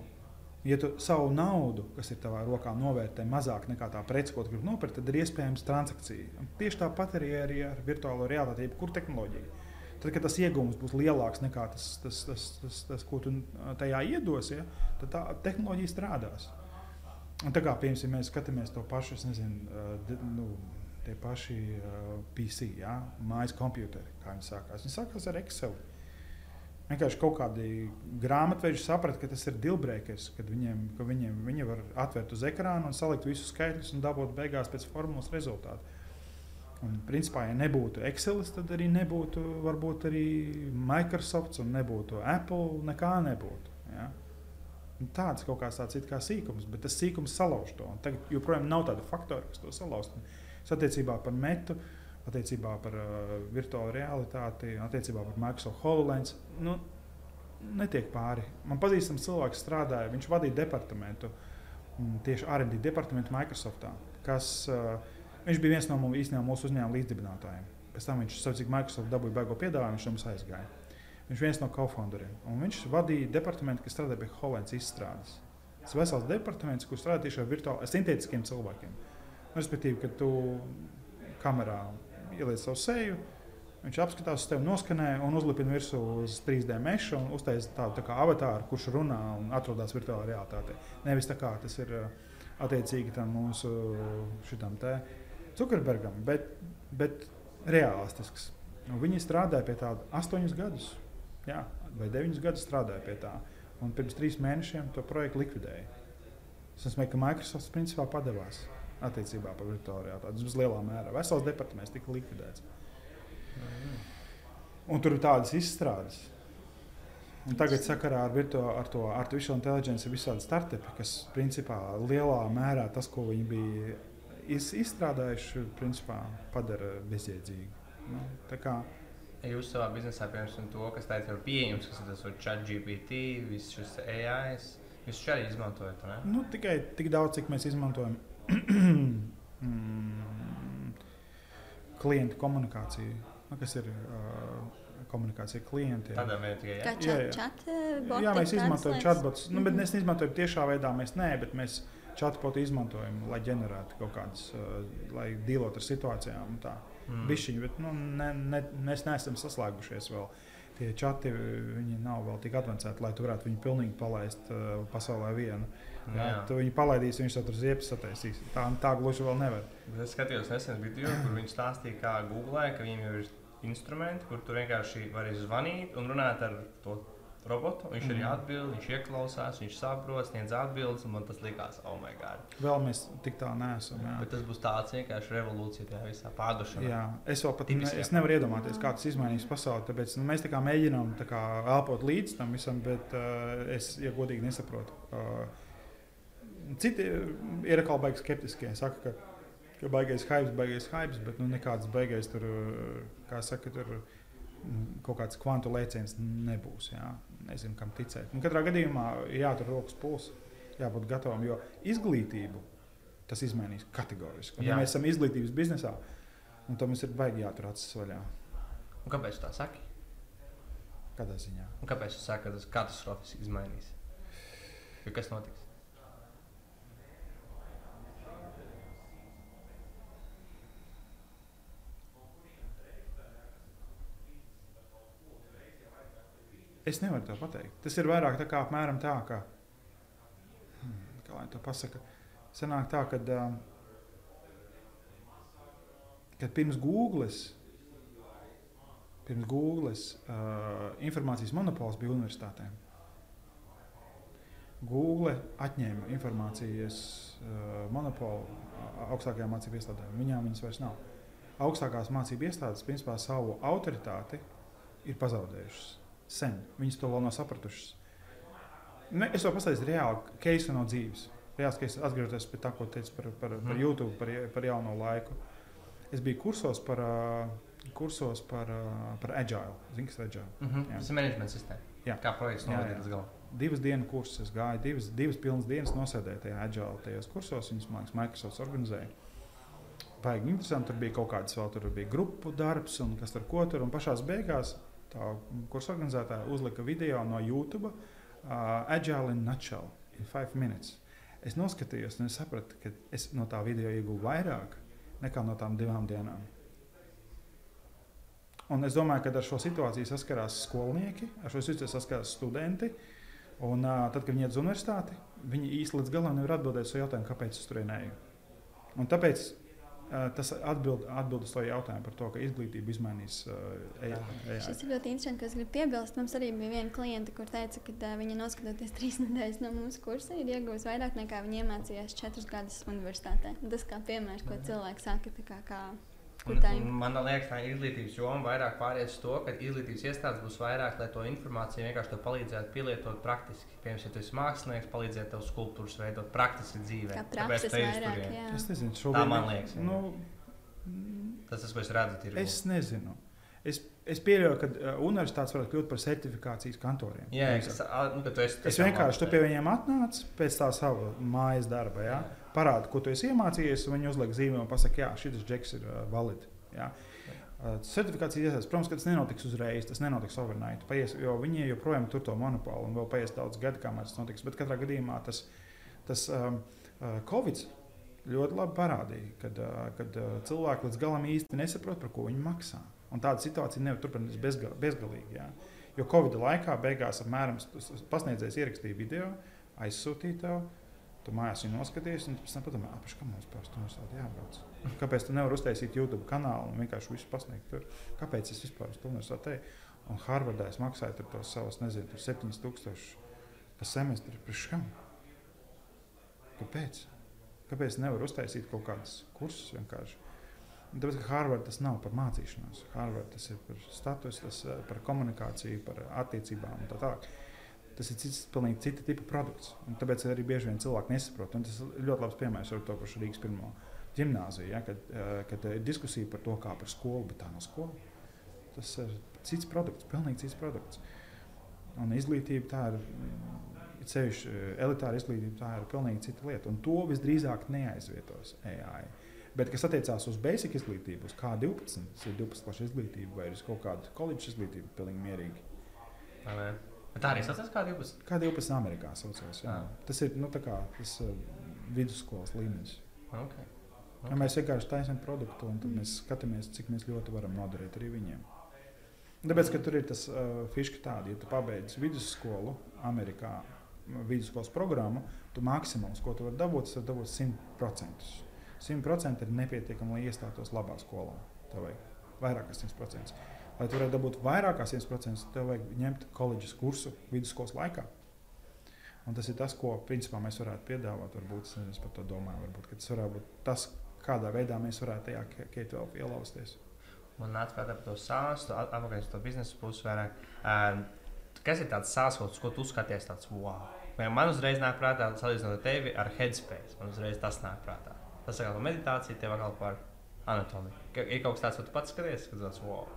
[0.63, 4.53] Ja tu savu naudu, kas ir tavā rokā, novērtē mazāk nekā tā prece, ko tu
[4.53, 6.29] gribi nopirkt, tad ir iespējams transakcija.
[6.39, 9.57] Un tieši tāpat arī, arī ar virtuālo realitāti, jebkuru tehnoloģiju.
[10.03, 13.31] Tad, kad tas iegūms būs lielāks nekā tas, tas, tas, tas, tas ko tu
[13.79, 14.65] tajā iedosi, ja,
[14.99, 16.49] tad tā tehnoloģija strādās.
[17.47, 19.79] Un tā kā piemēram, mēs skatāmies to pašu, nezinu,
[20.35, 20.49] nu,
[21.07, 21.55] tie paši
[22.35, 24.83] PC, ja, mājas kompjuteri, kā viņi sākās.
[24.83, 25.79] Viņi sākās ar Excel.
[26.91, 27.87] Vienkārši kaut kādi
[28.21, 32.91] grāmatveži saprata, ka tas ir dilbrēkers, kad viņiem, ka viņiem viņi var atvērt uz ekrāna
[32.91, 35.92] un salikt visus skaitļus un dabūt beigās pēc formulas rezultātu.
[36.83, 40.25] Un, principā, ja nebūtu Excel, tad arī nebūtu varbūt arī
[40.75, 42.83] Microsoft un nebūtu Apple.
[42.89, 43.75] Nekā nebūtu.
[43.93, 44.09] Ja?
[44.99, 47.87] Un Tāds kaut kāds tāds kā sīkums, bet tas sīkums salauž to.
[47.87, 50.15] Un Tagad joprojām nav tāda faktora, kas to salauzt.
[50.17, 50.31] Un
[50.73, 51.75] Attiecībā par metu
[52.29, 56.35] attiecībā par uh, virtuālo realitāti, attiecībā par Microsoft HoloLens.
[56.63, 56.77] Nu,
[57.79, 58.45] netiek pāri.
[58.69, 61.31] Man pazīstams cilvēks strādāja, viņš vadīja departamentu,
[61.97, 63.91] mm, tieši R&D departamentu Microsoftā,
[64.25, 64.95] kas uh,
[65.47, 67.65] viņš bija viens no īstenībā mūsu uzņēmuma līdzdibinātājiem.
[67.93, 70.65] Pēc tam viņš cik Microsoft dabūja beigo piedāvājumu, viņš mums aizgāja.
[71.27, 72.31] Viņš ir viens no co-founderiem.
[72.49, 75.37] Un viņš vadīja departamentu, kas strādā pie HoloLens izstrādes.
[75.83, 78.97] Tas vesels departaments, kur strādā tieši ar virtuāli sintētiskiem cilvēkiem.
[79.53, 80.31] Respektīvi, kad tu
[81.43, 81.79] kamerā
[82.33, 83.17] ieliec savu seju,
[83.83, 88.05] viņš apskatās uz tevi, noskanē un uzlipina virsū uz 3D mešu un uztaisa tādu tā
[88.07, 90.75] kā avatāru, kurš runā un atrodas virtuālā realitātē.
[91.05, 92.07] Nevis tā kā tas ir uh,
[92.63, 93.73] attiecīgi tam mūsu
[94.49, 94.95] šitam te
[95.57, 96.49] Zuckerbergam, bet,
[96.91, 97.27] bet
[97.69, 98.51] realistisks.
[98.91, 100.89] Un viņi strādāja pie tāda astoņus gadus,
[101.47, 101.61] jā,
[101.99, 103.33] vai deviņus gadus strādāja pie tā.
[103.83, 105.85] Un pirms trīs mēnešiem to projektu likvidēja.
[106.77, 108.63] Es domāju, ka Microsoft principā padevās
[109.03, 110.45] attiecībā par virtuālo realitāti.
[110.45, 111.11] Tas lielā mērā.
[111.15, 112.63] Vesels departaments tika likvidēts.
[114.91, 116.17] Un tur ir tādas izstrādes.
[117.43, 122.39] Un tagad sakarā ar, virtu, ar to artificial intelligence ir visādi startupi, kas principā lielā
[122.55, 123.97] mērā tas, ko viņi bija
[124.51, 126.19] izstrādājuši, principā
[126.53, 127.71] padara bezjēdzīgu.
[128.11, 128.19] Nu,
[128.49, 128.57] tā
[129.47, 133.11] jūs savā biznesā, piemēram, to, kas tāds ir pieejams, kas ir tas chat GPT,
[133.49, 134.57] viss šis AI,
[135.07, 136.17] jūs šo arī izmantojat, ne?
[136.31, 138.15] nu, tikai tik daudz, cik mēs izmantojam
[139.63, 140.93] mm,
[142.03, 143.15] klientu komunikāciju,
[143.49, 144.63] nu, kas ir uh,
[145.11, 146.15] komunikācija ar klientiem.
[146.17, 147.01] Tādā veidā tikai Kā jā.
[147.07, 147.33] Jā, jā.
[147.35, 149.49] chat, chat Jā, mēs izmantojam chatbotus.
[149.53, 149.81] Nu, bet Mhm.
[149.83, 151.81] mēs neizmantojam tiešā veidā, mēs nē, bet mēs
[152.19, 154.81] chatbotu izmantojam, lai ģenerētu kaut kādas, uh,
[155.15, 156.57] lai dīlotu ar situācijām.
[157.03, 157.23] Mm.
[157.27, 160.27] Bišķiņi, bet nu, ne, ne, mēs neesam saslēgušies vēl.
[160.73, 165.33] Tie čati viņi nav vēl tik avansēti, lai tu varētu viņu pilnīgi palaist uh, pasaulē
[165.37, 165.67] vienu.
[166.03, 166.39] Jā, Jā.
[166.49, 168.41] tu viņu palaidīsi, viņš tur ziepes sataisīs.
[168.55, 169.67] Tā, tā gluži vēl nevar.
[169.85, 173.29] Bet Es skatījos nesen video, kur viņi stāstīja, kā Google, ka viņiem jau ir
[173.69, 176.97] instrumenti, kur tu vienkārši vari zvanīt un runāt ar to
[177.49, 177.89] robotu.
[177.91, 178.31] Viņš arī Mhm.
[178.31, 182.39] atbild, viņš ieklausās, viņš saprot, sniedz atbildes, un man tas likās, oh, my God.
[182.61, 183.99] Vēl mēs tik tā neesam.
[184.03, 184.19] Jā.
[184.19, 186.87] Bet tas būs tāds vienkārši revolūcija tajā visā pārdošanā.
[186.89, 189.83] Jā, es vēl pat ne, es nevaru iedomāties, kā tas izmainīs pasauli.
[189.89, 191.41] Tāpēc nu, mēs tā kā mēģinām tā kā
[191.77, 194.93] elpot līdz tam visam, bet uh, es, ja godīgi, nesaprotu.
[195.11, 195.45] Uh,
[196.79, 197.03] citi
[197.67, 198.73] ir atkal baigi skeptiskie.
[198.75, 199.11] Saka, ka,
[199.81, 202.45] ka baigais hype, baigais hype, bet nu, nekāds baigais tur,
[203.29, 203.89] kā saka, tur
[204.63, 206.91] mm, kaut kāds kvantu lēciens nebūs.
[206.93, 207.09] Jā.
[207.47, 208.31] Nezinu, kam ticēt.
[208.31, 210.31] Nu, katrā gadījumā ir jātur rokas pulss,
[210.79, 212.61] jābūt gatavam, jo izglītību
[213.27, 214.61] tas izmainīs kategoriski.
[214.61, 215.93] Un, ja mēs esam izglītības biznesā,
[216.67, 218.19] Un tam mums ir baigi jātur acis vaļā.
[219.03, 219.81] Un kāpēc tā saki?
[221.17, 221.65] Kādā ziņā?
[221.83, 223.89] Un kāpēc tu saki, ka tas katastrofiski izmainīs?
[225.03, 225.62] Jo kas notiks?
[236.85, 237.77] Es nevaru to pateikt.
[237.83, 239.37] Tas ir vairāk tā kā apmēram tā, ka,
[240.81, 242.01] hmm, kā lai to pasaka,
[242.55, 243.53] sanāk tā, ka, uh,
[246.41, 247.29] kad pirms Google,
[249.29, 252.75] pirms Google uh, informācijas monopols bija universitātēm.
[254.83, 256.99] Google atņēma informācijas
[257.39, 258.43] uh, monopolu
[259.07, 260.19] augstākajām mācību iestādēm.
[260.19, 260.99] Viņām viņas vairs nav.
[261.63, 264.43] Augstākās mācību iestādes principā savu autoritāti
[265.07, 266.59] ir pazaudējušas sen.
[266.79, 267.95] Viņas to vēl nav sapratušas.
[269.11, 271.27] Ne, es jau pastāstīju reāli keisu no dzīves.
[271.57, 273.81] Reāls keis, atgriežoties pie tā, ko teicu par, par, par Mhm.
[273.81, 275.33] YouTube, par, par jauno laiku.
[276.11, 276.99] Es biju kursos par,
[277.93, 278.67] kursos par,
[279.21, 279.73] par agile.
[279.95, 280.45] Zini, kas ir agile?
[280.61, 280.95] Mm -hmm.
[280.97, 281.79] Tas ir menedžmenta sistēma.
[282.05, 282.17] Jā.
[282.21, 283.25] Kā projekts līdz galam.
[283.51, 287.71] Divas dienas kursus es gāju, divas, divas pilnas dienas nosēdēju tajā agile tajos kursos.
[287.71, 289.07] Viņas, man liekas, Microsoft organizēja.
[290.23, 293.65] Baigi interesanti, tur bija kaut kādas vēl, tur bija grupu darbs un kas tur ko
[293.65, 293.81] tur.
[293.81, 294.75] Un pašās beigās
[295.13, 295.29] tā
[295.71, 299.89] kursa organizētāja uzlika video no YouTube uh, Agile in Nutshell
[300.19, 300.97] in 5 minutes.
[301.43, 304.77] Es noskatījos un es sapratu, ka es no tā video ieguvu vairāk
[305.23, 306.43] nekā no tām divām dienām.
[308.71, 312.89] Un es domāju, ka ar šo situāciju saskarās skolnieki, ar šo situāciju saskarās studenti.
[313.63, 315.15] Un, uh, tad, kad viņi iet uz universitāti,
[315.51, 318.15] viņi īstenībā līdz galam nevar atbildēt uz jautājumu, kāpēc es tur eju.
[318.99, 319.43] Un tāpēc
[320.37, 323.57] tas atbild, atbild uz to jautājumu par to, ka izglītība izmainīs uh,
[324.05, 324.59] AI.
[324.63, 326.19] Šis ir ļoti interesanti, ka es gribu piebilst.
[326.19, 330.03] Mums arī bija viena klienta, kur teica, ka uh, viņa noskatoties trīs nedēļas no mūsu
[330.05, 333.55] kursa, ir iegūusi vairāk nekā viņa iemācījās četrus gadus universitātē.
[333.61, 335.79] Un Tas kā piemērs, ko cilvēks saka, tā kā, kā
[336.43, 336.83] Un, tā ir?
[336.83, 341.07] man liekas, tā izglītības joma vairāk pāriet uz to, ka izglītības iestādes būs vairāk, lai
[341.13, 343.79] to informāciju vienkārši palīdzētu pielietot praktiski.
[343.85, 347.23] Piemēram, ja tu esi mākslinieks, palīdzēt tev skulptūras veidot praktiski dzīvē.
[347.23, 348.21] kā Tāpēc ej uz vairāk.
[348.35, 348.45] Jā.
[348.59, 349.87] Es nezinu, Tā šobrīd man liekas, jā.
[349.87, 350.01] Nu,
[351.53, 352.37] Tas tas, ko es redzu, ir.
[352.41, 353.15] Es nezinu.
[353.63, 353.79] Es,
[354.09, 357.27] es pieļauju, ka uh, universitātes varētu kļūt par certifikācijas kantoriem.
[357.31, 357.77] Jā, es,
[358.15, 362.03] nu, tu esi, es vienkārši tu pie viņiem atnācu pēc tā sava mājas darba.
[362.03, 362.17] Ja?
[362.53, 365.85] Parādu, ko tu esi iemācījies, un viņi uzliek zīmē un pasakā, jā, šis džeks ir
[365.87, 366.45] uh, valid.
[366.75, 366.91] Ja?
[367.63, 368.69] Uh, certifikācijas iesaistās.
[368.71, 370.83] Protams, ka tas nenotiks uzreiz, tas nenotiks overnight.
[370.89, 374.43] Paies, jo viņi joprojām tur to monopolu un vēl paies daudz gadu, kamēr tas notiks.
[374.45, 375.45] Bet katrā gadījumā tas,
[376.09, 376.59] tas um,
[376.99, 377.63] uh, Covid
[378.33, 382.43] ļoti labi parādīja, kad, uh, kad uh, cilvēki līdz galam īsti nesaprot, par ko viņi
[382.43, 382.81] maksā.
[383.13, 385.37] Un tāda situācija nevar turpināties bezgal, bezgalīgi.
[385.37, 385.47] Jā.
[385.97, 387.59] Jo Covid laikā beigās apmēram
[388.09, 389.27] pasniedzējs ierakstīja video,
[389.83, 390.63] aizsūtīja tev.
[391.23, 394.57] Tu mājās viņu noskaties, un pēc tam padomā, apakšā kā mums pēc tam ir jābrauc.
[394.99, 397.85] Kāpēc tu nevari uztaisīt YouTube kanālu un vienkārši visu pasniegt tur?
[398.19, 399.61] Kāpēc es vispār uz to universitātei?
[400.11, 403.15] Un Harvardā es maksāju tur tos savus, nezinu, 7000
[403.79, 404.35] pa semestri.
[404.43, 404.83] Priekškam?
[406.59, 407.05] Kāpēc?
[407.71, 410.19] Kāpēc nevar uztaisīt kaut kādus kursus vienkārši?
[410.93, 412.83] Tāpēc, ka Harvard tas nav par mācīšanos.
[412.93, 417.25] Harvard tas ir par statusu, tas ir par komunikāciju, par attiecībām un tā tālāk.
[417.97, 419.73] Tas ir cits, pilnīgi cita tipa produkts.
[419.87, 421.57] Un tāpēc arī bieži vien cilvēki nesaprot.
[421.57, 423.69] Un tas ir ļoti labs piemērs ar to pašu Rīgas pirmo
[424.17, 424.99] gimnāziju, ja, kad,
[425.49, 427.93] kad ir diskusija par to, kā par skolu, bet tā nav skola.
[428.73, 429.13] Tas ir
[429.45, 431.01] cits produkts, pilnīgi cits produkts.
[432.01, 432.99] Un izglītība tā ir.
[434.03, 434.39] Ceļš,
[434.83, 436.67] elitāra izglītība tā ir pilnīgi cita lieta.
[436.67, 439.05] Un to visdrīzāk neaizvietos AI.
[439.55, 443.61] Bet, kas attiecās uz basic izglītību, uz K12, tas ir 12 klases izglītība vai uz
[443.63, 445.63] kaut kādu koledžas izglītību, pilnīgi mierīgi.
[447.21, 448.23] Tā arī saucās K12.
[448.27, 449.61] K12 Amerikā saucās.
[449.63, 449.75] Jā.
[449.77, 450.05] Jā.
[450.07, 451.29] Tas ir nu, kā, tas, uh,
[451.93, 452.97] vidusskolas līmenis.
[453.29, 453.43] Okay.
[454.23, 454.31] Okay.
[454.31, 458.09] Ja mēs vienkārši taisām produktu, un tad mēs skatāmies, cik mēs ļoti varam noderēt arī
[458.13, 458.43] viņiem.
[459.43, 463.57] Tāpēc, ka tur ir tas uh, fiška tāda, ja tu pabeidz vidusskolu Amerikā,
[464.29, 468.31] vidusskolas programmu, tu maksimums, ko tu vari dabūt, tas var dabūt 100%.
[468.83, 471.35] 100% ir nepietiekami, lai iestātos labā skolā.
[471.71, 472.09] Tev vajag
[472.43, 473.52] vairāk kā 100%.
[473.79, 478.05] Lai tu varētu dabūt vairāk kā 100%, tev vajag ņemt koledžas kursu vidusskolas laikā.
[479.27, 481.35] Un tas ir tas, ko principā, mēs varētu piedāvāt.
[481.39, 482.65] Varbūt es par to domāju.
[482.67, 483.87] Varbūt tas varētu būt tas,
[484.23, 485.43] kādā veidā mēs varētu tajā
[485.73, 486.77] K12 ielausties.
[487.43, 490.35] Nāca prātā par to sāstu, atpakaļ uz to biznesa pusi vairāk.
[490.61, 491.01] Uh,
[491.65, 493.87] kas ir tāds sāslots, ko tu skaties tāds wow?
[494.19, 498.13] Man uzreiz nāk prātā, salīdzinot tevi ar headspace, man uzreiz tas nāk prātā.
[498.45, 499.97] Tas ir par meditāciju, tev atkal par
[500.53, 500.93] anatomiju.
[501.23, 503.07] Ir kaut kas tāds, ko tu pats skaties, kad tas wow.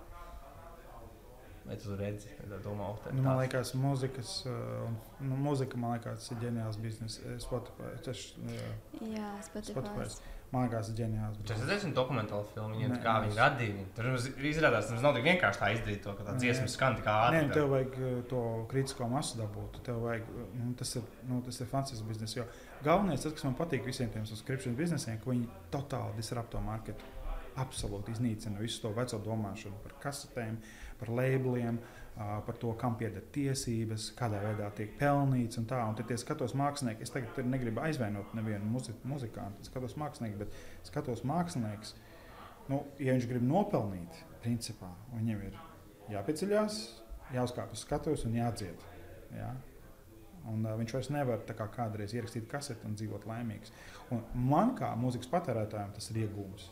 [1.67, 2.31] Vai tu redzi,
[2.63, 4.87] domā, oh, nu, man liekas, mūzikas, uh,
[5.19, 7.19] nu, mūzika, man liekas, ir ģeniāls bizness.
[7.43, 9.75] Spotify, tas, uh, Jā, Spotify.
[9.75, 10.33] Spotify.
[10.47, 11.41] Man liekas, ģeniāls.
[11.43, 13.87] Tas ir diezgan dokumentāls filmas, viņiem, kā viņi radīja.
[13.97, 14.07] Tur
[14.47, 17.41] izrādās, tas nav tik vienkārši tā izdarīt to, ka tā dziesma skan tik ātri.
[17.41, 19.81] Nē, tev vajag uh, to kritisko masu dabūt.
[19.83, 22.39] Tev vajag, nu, tas ir, nu, tas ir fantastisks bizness.
[22.39, 22.47] Jo
[22.85, 27.13] galvenais, tas, kas man patīk visiem tiem subscription biznesiem, ka viņi totāli disrupto marketu.
[27.57, 30.59] Absolūti iznīcina visu to veco domāšanu par kasetēm,
[30.99, 31.77] par labeliem.
[31.77, 35.59] Uh, par to, kam pieder tiesības, kādā veidā tiek pelnīts.
[35.61, 39.93] Un tā, un tad, ja skatos mākslinieku, es tagad negribu aizvainot nevienu muzi muzikantu, skatos
[40.01, 41.93] mākslinieku, bet skatos mākslinieks,
[42.71, 45.59] nu, ja viņš grib nopelnīt, principā viņam ir
[46.15, 46.79] jāpieceļās,
[47.35, 48.87] jāuzkāp uz skatuves un jādzied.
[49.37, 49.51] Jā?
[50.47, 53.75] Un, uh, viņš vairs nevar kā kādreiz ierakstīt kaseti un dzīvot laimīgs.
[54.15, 56.69] Un man kā mūzikas patērētājam tas ir iegūms.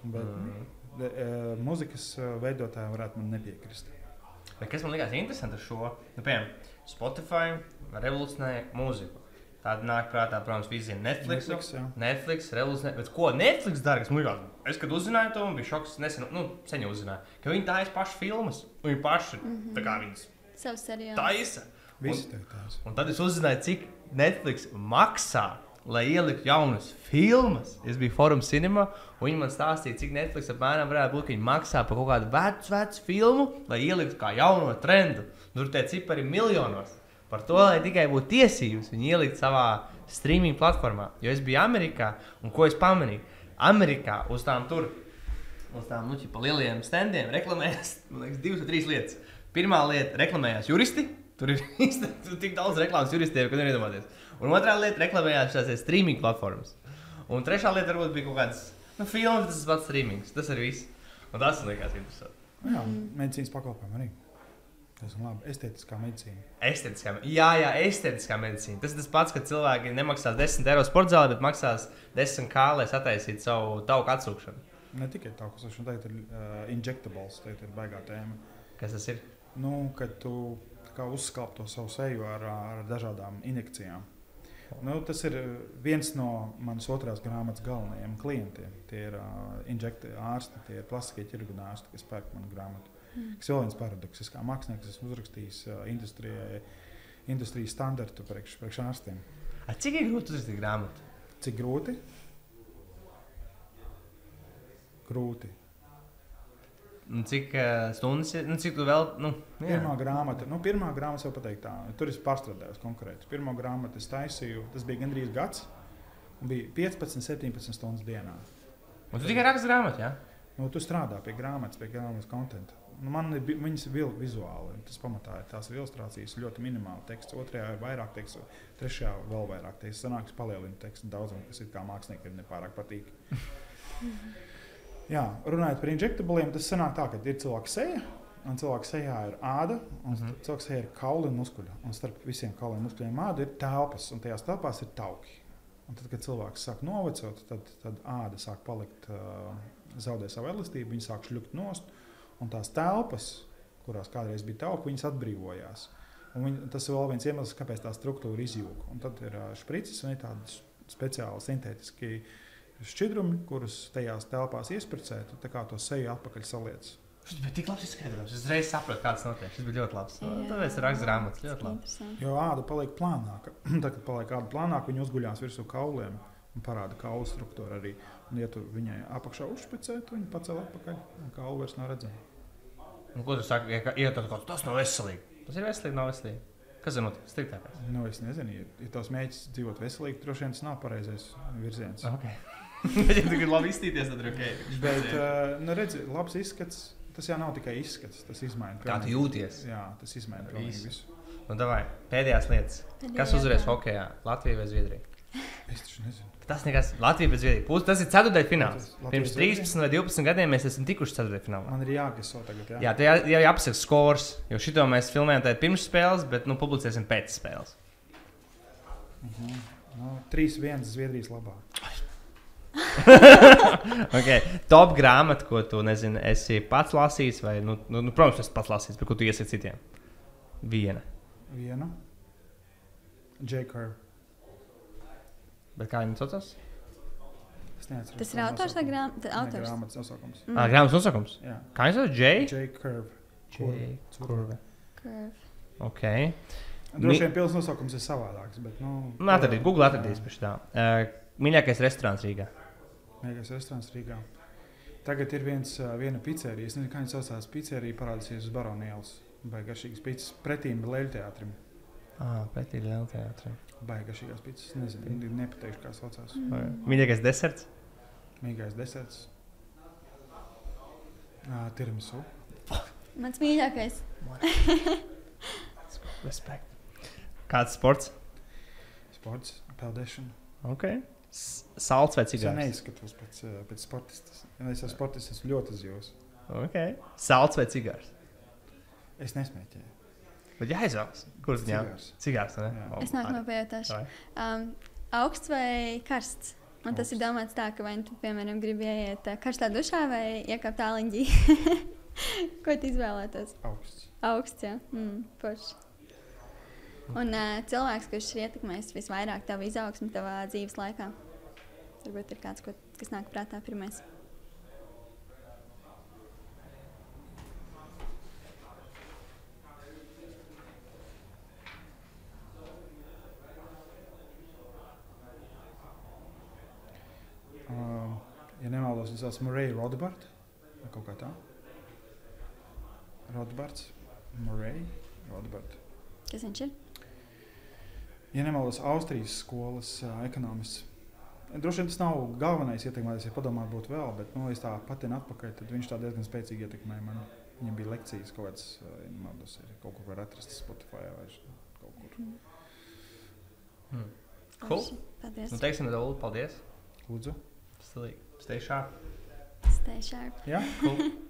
[0.00, 0.68] Bet, mm.
[0.98, 1.30] E,
[1.62, 3.88] mūzikas e, veidotāji varētu man nepiekrist.
[4.58, 5.92] Bet kas man liekas interesanti ar šo?
[6.16, 6.48] Nu, piemēram,
[6.90, 7.54] Spotify
[7.94, 9.20] revolucionēja mūziku.
[9.60, 11.46] Tāda nāk prātā, protams, visi zina Netflix.
[11.48, 11.82] Netflix, jā.
[12.00, 12.94] Netflix revolucionē.
[12.96, 14.06] Bet ko Netflix dara?
[14.08, 15.98] Man liekas, es kad uzzināju to, bija šoks.
[16.00, 18.62] Nesen, nu, sen jau uzzināju, ka viņi taisa pašu filmas.
[18.84, 19.74] Viņi paši mm -hmm.
[19.76, 20.24] tā kā viņas
[20.60, 21.64] savus seriālus taisa.
[22.00, 22.80] Visi tā taisa.
[22.88, 23.84] Un tad es uzzināju, cik
[24.16, 25.44] Netflix maksā
[25.86, 27.78] lai ieliktu jaunas filmas.
[27.88, 31.46] Es biju Forum Cinema, un viņi man stāstīja, cik Netflix apmēram varētu būt, ka viņi
[31.46, 35.24] maksā par kaut kādu vecu, vecu filmu, lai ieliktu kā jauno trendu.
[35.54, 36.92] Tur tie cipari ir miljonos.
[37.30, 39.64] Par to, lai tikai būtu tiesības, viņi ielikt savā
[40.10, 41.12] streaming platformā.
[41.22, 43.22] Jo es biju Amerikā, un ko es pamanīju?
[43.70, 44.88] Amerikā uz tām tur,
[45.76, 49.18] uz tām nu, pa lieliem standiem reklamējās liekas, divas vai trīs lietas.
[49.54, 51.06] Pirmā lieta- reklamējās juristi.
[51.38, 51.62] Tur ir
[52.42, 54.19] tik daudz reklāmas juristiem, ka nevar iedomāties.
[54.40, 56.74] Un otrā lieta- reklamējās šīs streaming platformas.
[57.28, 58.62] Un trešā lieta varbūt bija kaut kāds
[58.98, 60.32] nu, filmas, tas pats streamings.
[60.34, 60.86] Tas arī viss.
[61.32, 62.36] Un tas man liekas interesanti.
[62.64, 62.82] Nu jā,
[63.20, 64.08] medicīnas pakalpojumi arī.
[65.00, 65.46] Tas ir labi.
[65.48, 66.42] Estētiskā medicīna.
[66.70, 68.80] Estētiskā, jā, jā, estētiskā medicīna.
[68.82, 71.86] Tas ir tas pats, ka cilvēki nemaksās 10 eiro sporta zālē, bet maksās
[72.18, 74.66] 10 kā, lai sataisītu savu tauku atsūkšanu.
[75.00, 78.36] Ne tikai tauku atsūkšanu, tagad ir uh, injectables, tagad ir baigā tēma.
[78.80, 79.22] Kas tas ir?
[79.56, 80.34] Nu, kad tu
[81.00, 84.02] uzskalp to savu seju ar, ar dažādām injekcijām.
[84.86, 85.48] Nu, tas ir uh,
[85.84, 86.28] viens no
[86.62, 88.76] manas otrās grāmatas galvenajiem klientiem.
[88.90, 92.94] Tie ir uh, injekti ārsti, tie ir plastiskie ķirurģi ārsti, kas pērk manu grāmatu.
[93.10, 93.36] Mm.
[93.40, 96.62] Kas vēl viens paradoks, kā mākslinieks esmu uzrakstījis uh, industrijai,
[97.30, 99.20] industrijas standartu priekš, priekš ārstiem.
[99.66, 101.08] A, cik ir grūti uzrakstīt grāmatu?
[101.44, 101.96] Cik grūti?
[105.10, 105.50] Grūti.
[107.10, 108.36] Un cik uh, stundas?
[108.46, 109.08] Nu, cik tu vēl?
[109.18, 109.72] Nu, jā.
[109.72, 113.26] Pirmā grāmata, nu, pirmā grāmata jau pateikt tā, tur es pārstrādāju konkrēti.
[113.30, 115.64] Pirmā grāmata es taisīju, tas bija gandrīz gads,
[116.38, 118.36] un bija 15, 17 stundas dienā.
[119.10, 120.12] Un tu tikai raksti grāmatu, jā?
[120.60, 122.60] Nu, tu strādā pie grāmatas, pie grāmatas konta.
[123.00, 127.34] Nu, man ir viņas vil, vizuāli, tas pamatā ir tās ilustrācijas, ļoti minimāli teksts.
[127.42, 128.44] Otrajā ir vairāk teksta,
[128.78, 130.06] trešajā vēl vairāk teksta.
[130.06, 133.10] Sanāks palielina tekstu daudzam, kas ir kā māksliniekiem nepārāk patīk.
[135.10, 138.00] Jā, runājot par injektabliem, tas sanāk tā, ka ir cilvēka seja,
[138.46, 140.24] un cilvēka sejā ir āda, un Mhm.
[140.24, 140.34] mhm.
[140.46, 141.72] cilvēka sejā ir kauli un muskuļi.
[141.84, 145.36] Un starp visiem kauliem un muskuļiem āda ir telpas, un tajās telpās ir tauki.
[145.88, 149.54] Un tad, kad cilvēks sāk novecot, tad, tad āda sāk palikt, uh,
[149.98, 151.82] zaudē savu elastību, viņa sāk šļukt nost,
[152.40, 153.44] un tās telpas,
[153.84, 155.88] kurās kādreiz bija tauki, viņas atbrīvojās.
[156.36, 158.86] Un viņi, tas ir vēl viens iemesls, kāpēc tā struktūra izjūga.
[158.92, 162.22] Un tad ir uh, špricis un ir tādi speciāli sintētiski
[162.86, 166.90] šķidrumi, kurus tajās telpās iespricē, tu tā kā to seju atpakaļ saliec.
[167.20, 168.32] Tas bija tik labi izskaidrots.
[168.32, 169.52] Es uzreiz sapratu, kāds notiek.
[169.54, 170.16] Tas bija ļoti labs.
[170.22, 172.16] Tāpēc ir raksts grāmatas ļoti labi.
[172.24, 173.52] Jo āda paliek plānāka.
[173.84, 176.16] Tad, kad paliek āda plānāka, viņa uzguļās virsū kauliem
[176.56, 177.92] un parāda kaulu struktūru arī.
[178.32, 180.98] Un, ja tu viņai apakšā uzšpicē, tad viņa pacēla atpakaļ.
[181.22, 182.26] un Kaulu vairs nav redzama.
[183.14, 183.76] Un, ko tu saki?
[183.76, 185.44] Ja, ja tas, kaut- tas nav veselīgi.
[185.46, 186.40] Tas ir veselīgi, nav veselīgi.
[186.80, 187.34] Kas ir noticis?
[187.34, 187.80] Striktākais.
[187.92, 191.26] Nu, es nezinu, ja, ja tavs mēģinājums dzīvot veselīgi, droši vien tas nav pareizais
[191.60, 192.06] virziens.
[192.08, 192.32] Okay.
[193.10, 194.40] Ja tu gribi labi izstīties, tad ir ok.
[194.80, 196.78] Bet, uh, nu, redzi, labs izskats,
[197.16, 198.78] tas jau nav tikai izskats, tas izmaina.
[198.86, 199.64] Kā tu jūties?
[199.68, 200.86] Jā, tas izmaina Visu.
[200.88, 201.18] visu.
[201.50, 202.82] Nu, davai, pēdējās lietas.
[203.16, 204.06] Kas uzvarēs hokeja?
[204.24, 205.00] Latvija vai Zviedrija?
[205.70, 206.26] Es taču nezinu.
[206.50, 206.92] Tas nekas.
[207.02, 207.64] Latvija vai Zviedrija.
[207.68, 208.88] Pūs, tas ir ceturtais fināls.
[209.02, 211.70] Latvijas- Pirms Latvijas 13 vai 12 gadiem mēs esam tikuši ceturtajā finālā.
[211.74, 212.70] Man ir jāgaso tagad.
[212.72, 216.46] Jā, Jā, tā jau jā, jāpasaka skors, jo šito mēs filmējam tagad pirms spēles, bet
[216.50, 217.74] nu, publicēsim pēc spēles.
[219.22, 219.60] Mhm.
[220.00, 221.52] Nu, 3-1 Zviedrijas labā.
[224.20, 224.40] Okay.
[224.70, 228.70] Top grāmata, ko tu nezini, esi pats lasījis, vai, nu, nu, nu protams, es pats
[228.70, 229.78] lasīju, bet ko tu iesaki citiem?
[230.62, 231.02] Viena.
[231.56, 231.88] Vienu.
[233.40, 233.64] J.
[233.70, 233.94] Curve.
[235.80, 236.52] Bet kā viņa saucās?
[237.90, 238.18] Neatceros.
[238.20, 238.82] Tas ir autors vai?
[238.86, 239.04] Nē,
[239.34, 239.64] Autors.
[239.66, 240.42] Grāmatas nosaukums.
[240.46, 240.58] Mm.
[240.58, 241.32] Ah, grāmatas nosaukums.
[241.42, 242.12] Jā, Kā viņa sauc?
[242.14, 242.28] J.
[242.46, 242.66] J.
[242.76, 243.08] Curve.
[243.56, 243.70] J.
[244.20, 244.58] Kurve.
[245.00, 245.30] Curve.
[245.82, 246.04] Ok.
[247.00, 250.52] Droši vien pilns nosaukums ir savādāks, bet, nu, Nu, atradīs, Google atradīs pēc tā.
[250.74, 251.02] Uh,
[251.40, 252.46] mīļākais restorāns Rīgā.
[253.22, 254.18] Mēģinājums restorāns Rīgā.
[255.04, 256.68] Tagad ir viens, viena pizzerija.
[256.68, 257.48] Es nezinu, kā viņa saucās.
[257.52, 259.14] Pizzerija parādīsies uz Baronielas.
[259.42, 261.52] Baigi garšīgas pizzas pretīm Leļu teātrim.
[262.20, 263.52] Ah, pretī Liela teātrī.
[263.88, 264.74] Baigi garšīgās pizzas.
[264.76, 266.34] Nezinu, ne- nepateikšu, kā saucās.
[266.36, 266.82] Mm.
[266.92, 267.64] Mīļākais deserts.
[268.44, 269.22] Mīgais deserts.
[271.76, 272.20] Tiramisu.
[273.20, 274.02] Mans mīļākais.
[276.24, 276.66] Respekt.
[277.50, 278.12] Kāds sports?
[279.16, 280.28] Sports, peldēšana.
[280.70, 280.84] Ok.
[281.30, 282.56] Salds vai Es cigārs?
[282.58, 284.42] neizskatos pēc, ā, pēc sportistas.
[284.58, 286.10] Ja es esmu sportists, esmu ļoti uzjūs.
[286.64, 286.76] Ok.
[287.20, 288.08] Salds vai cigārs?
[289.22, 289.96] Es nesmēķēju.
[290.60, 291.26] Bet jāizvēlas.
[291.44, 291.86] Kurš viņam?
[291.92, 292.08] Cigārs.
[292.24, 292.70] Cigārs, ne?
[292.80, 292.86] Jā.
[292.96, 294.00] O, Es nāku no pajautāšu.
[294.36, 294.66] Um,
[295.22, 296.56] augsts vai karsts?
[296.84, 297.24] Man tas ir Augsts.
[297.26, 301.24] domāts tā, ka vai nu tu, piemēram, gribi iet ā, karstā dušā vai iekāpt tāliņģī.
[302.64, 303.54] Ko tu izvēlētos?
[303.68, 304.06] Augsts.
[304.24, 304.74] Augsts, jā.
[304.92, 305.76] Mm, forši.
[307.10, 311.08] Un uh, cilvēks, kurš ir ietekmējis visvairāk tavu izaugsmu tavā dzīves laikā,
[312.04, 313.98] varbūt ir kāds, ko, kas nāk prātā pirmais.
[327.70, 328.14] Uh,
[328.62, 330.28] ja nemaldos, es esmu Murray Rodbart.
[330.94, 331.32] Kaut kā tā.
[333.34, 333.90] Rodbarts.
[334.46, 334.86] Murray
[335.32, 335.74] Rodbart.
[336.30, 336.78] Kas viņš ir?
[338.32, 340.84] Ja nemaldos, Austrijas skolas uh, ekonomists.
[341.50, 345.16] Droši vien tas nav galvenais ietekmētājs, ja padomāt būtu vēl, bet, nu, es tā patinu
[345.16, 347.24] atpakaļ, tad viņš tā diezgan spēcīgi ietekmēja mani.
[347.58, 351.26] Viņam bija lekcijas kaut kādas, uh, ja nemaldos, ir kaut kur var atrast Spotify vai
[351.80, 352.28] kaut kur.
[353.90, 354.10] Hmm.
[354.60, 354.84] Cool.
[355.24, 355.50] Paldies.
[355.50, 356.54] Nu, teiksim, Dolu, paldies.
[357.08, 357.34] Lūdzu.
[357.82, 358.20] Stilīgi.
[358.44, 358.94] Stay sharp.
[359.80, 360.38] Stay sharp.
[360.48, 360.62] Jā?
[360.84, 361.02] Cool.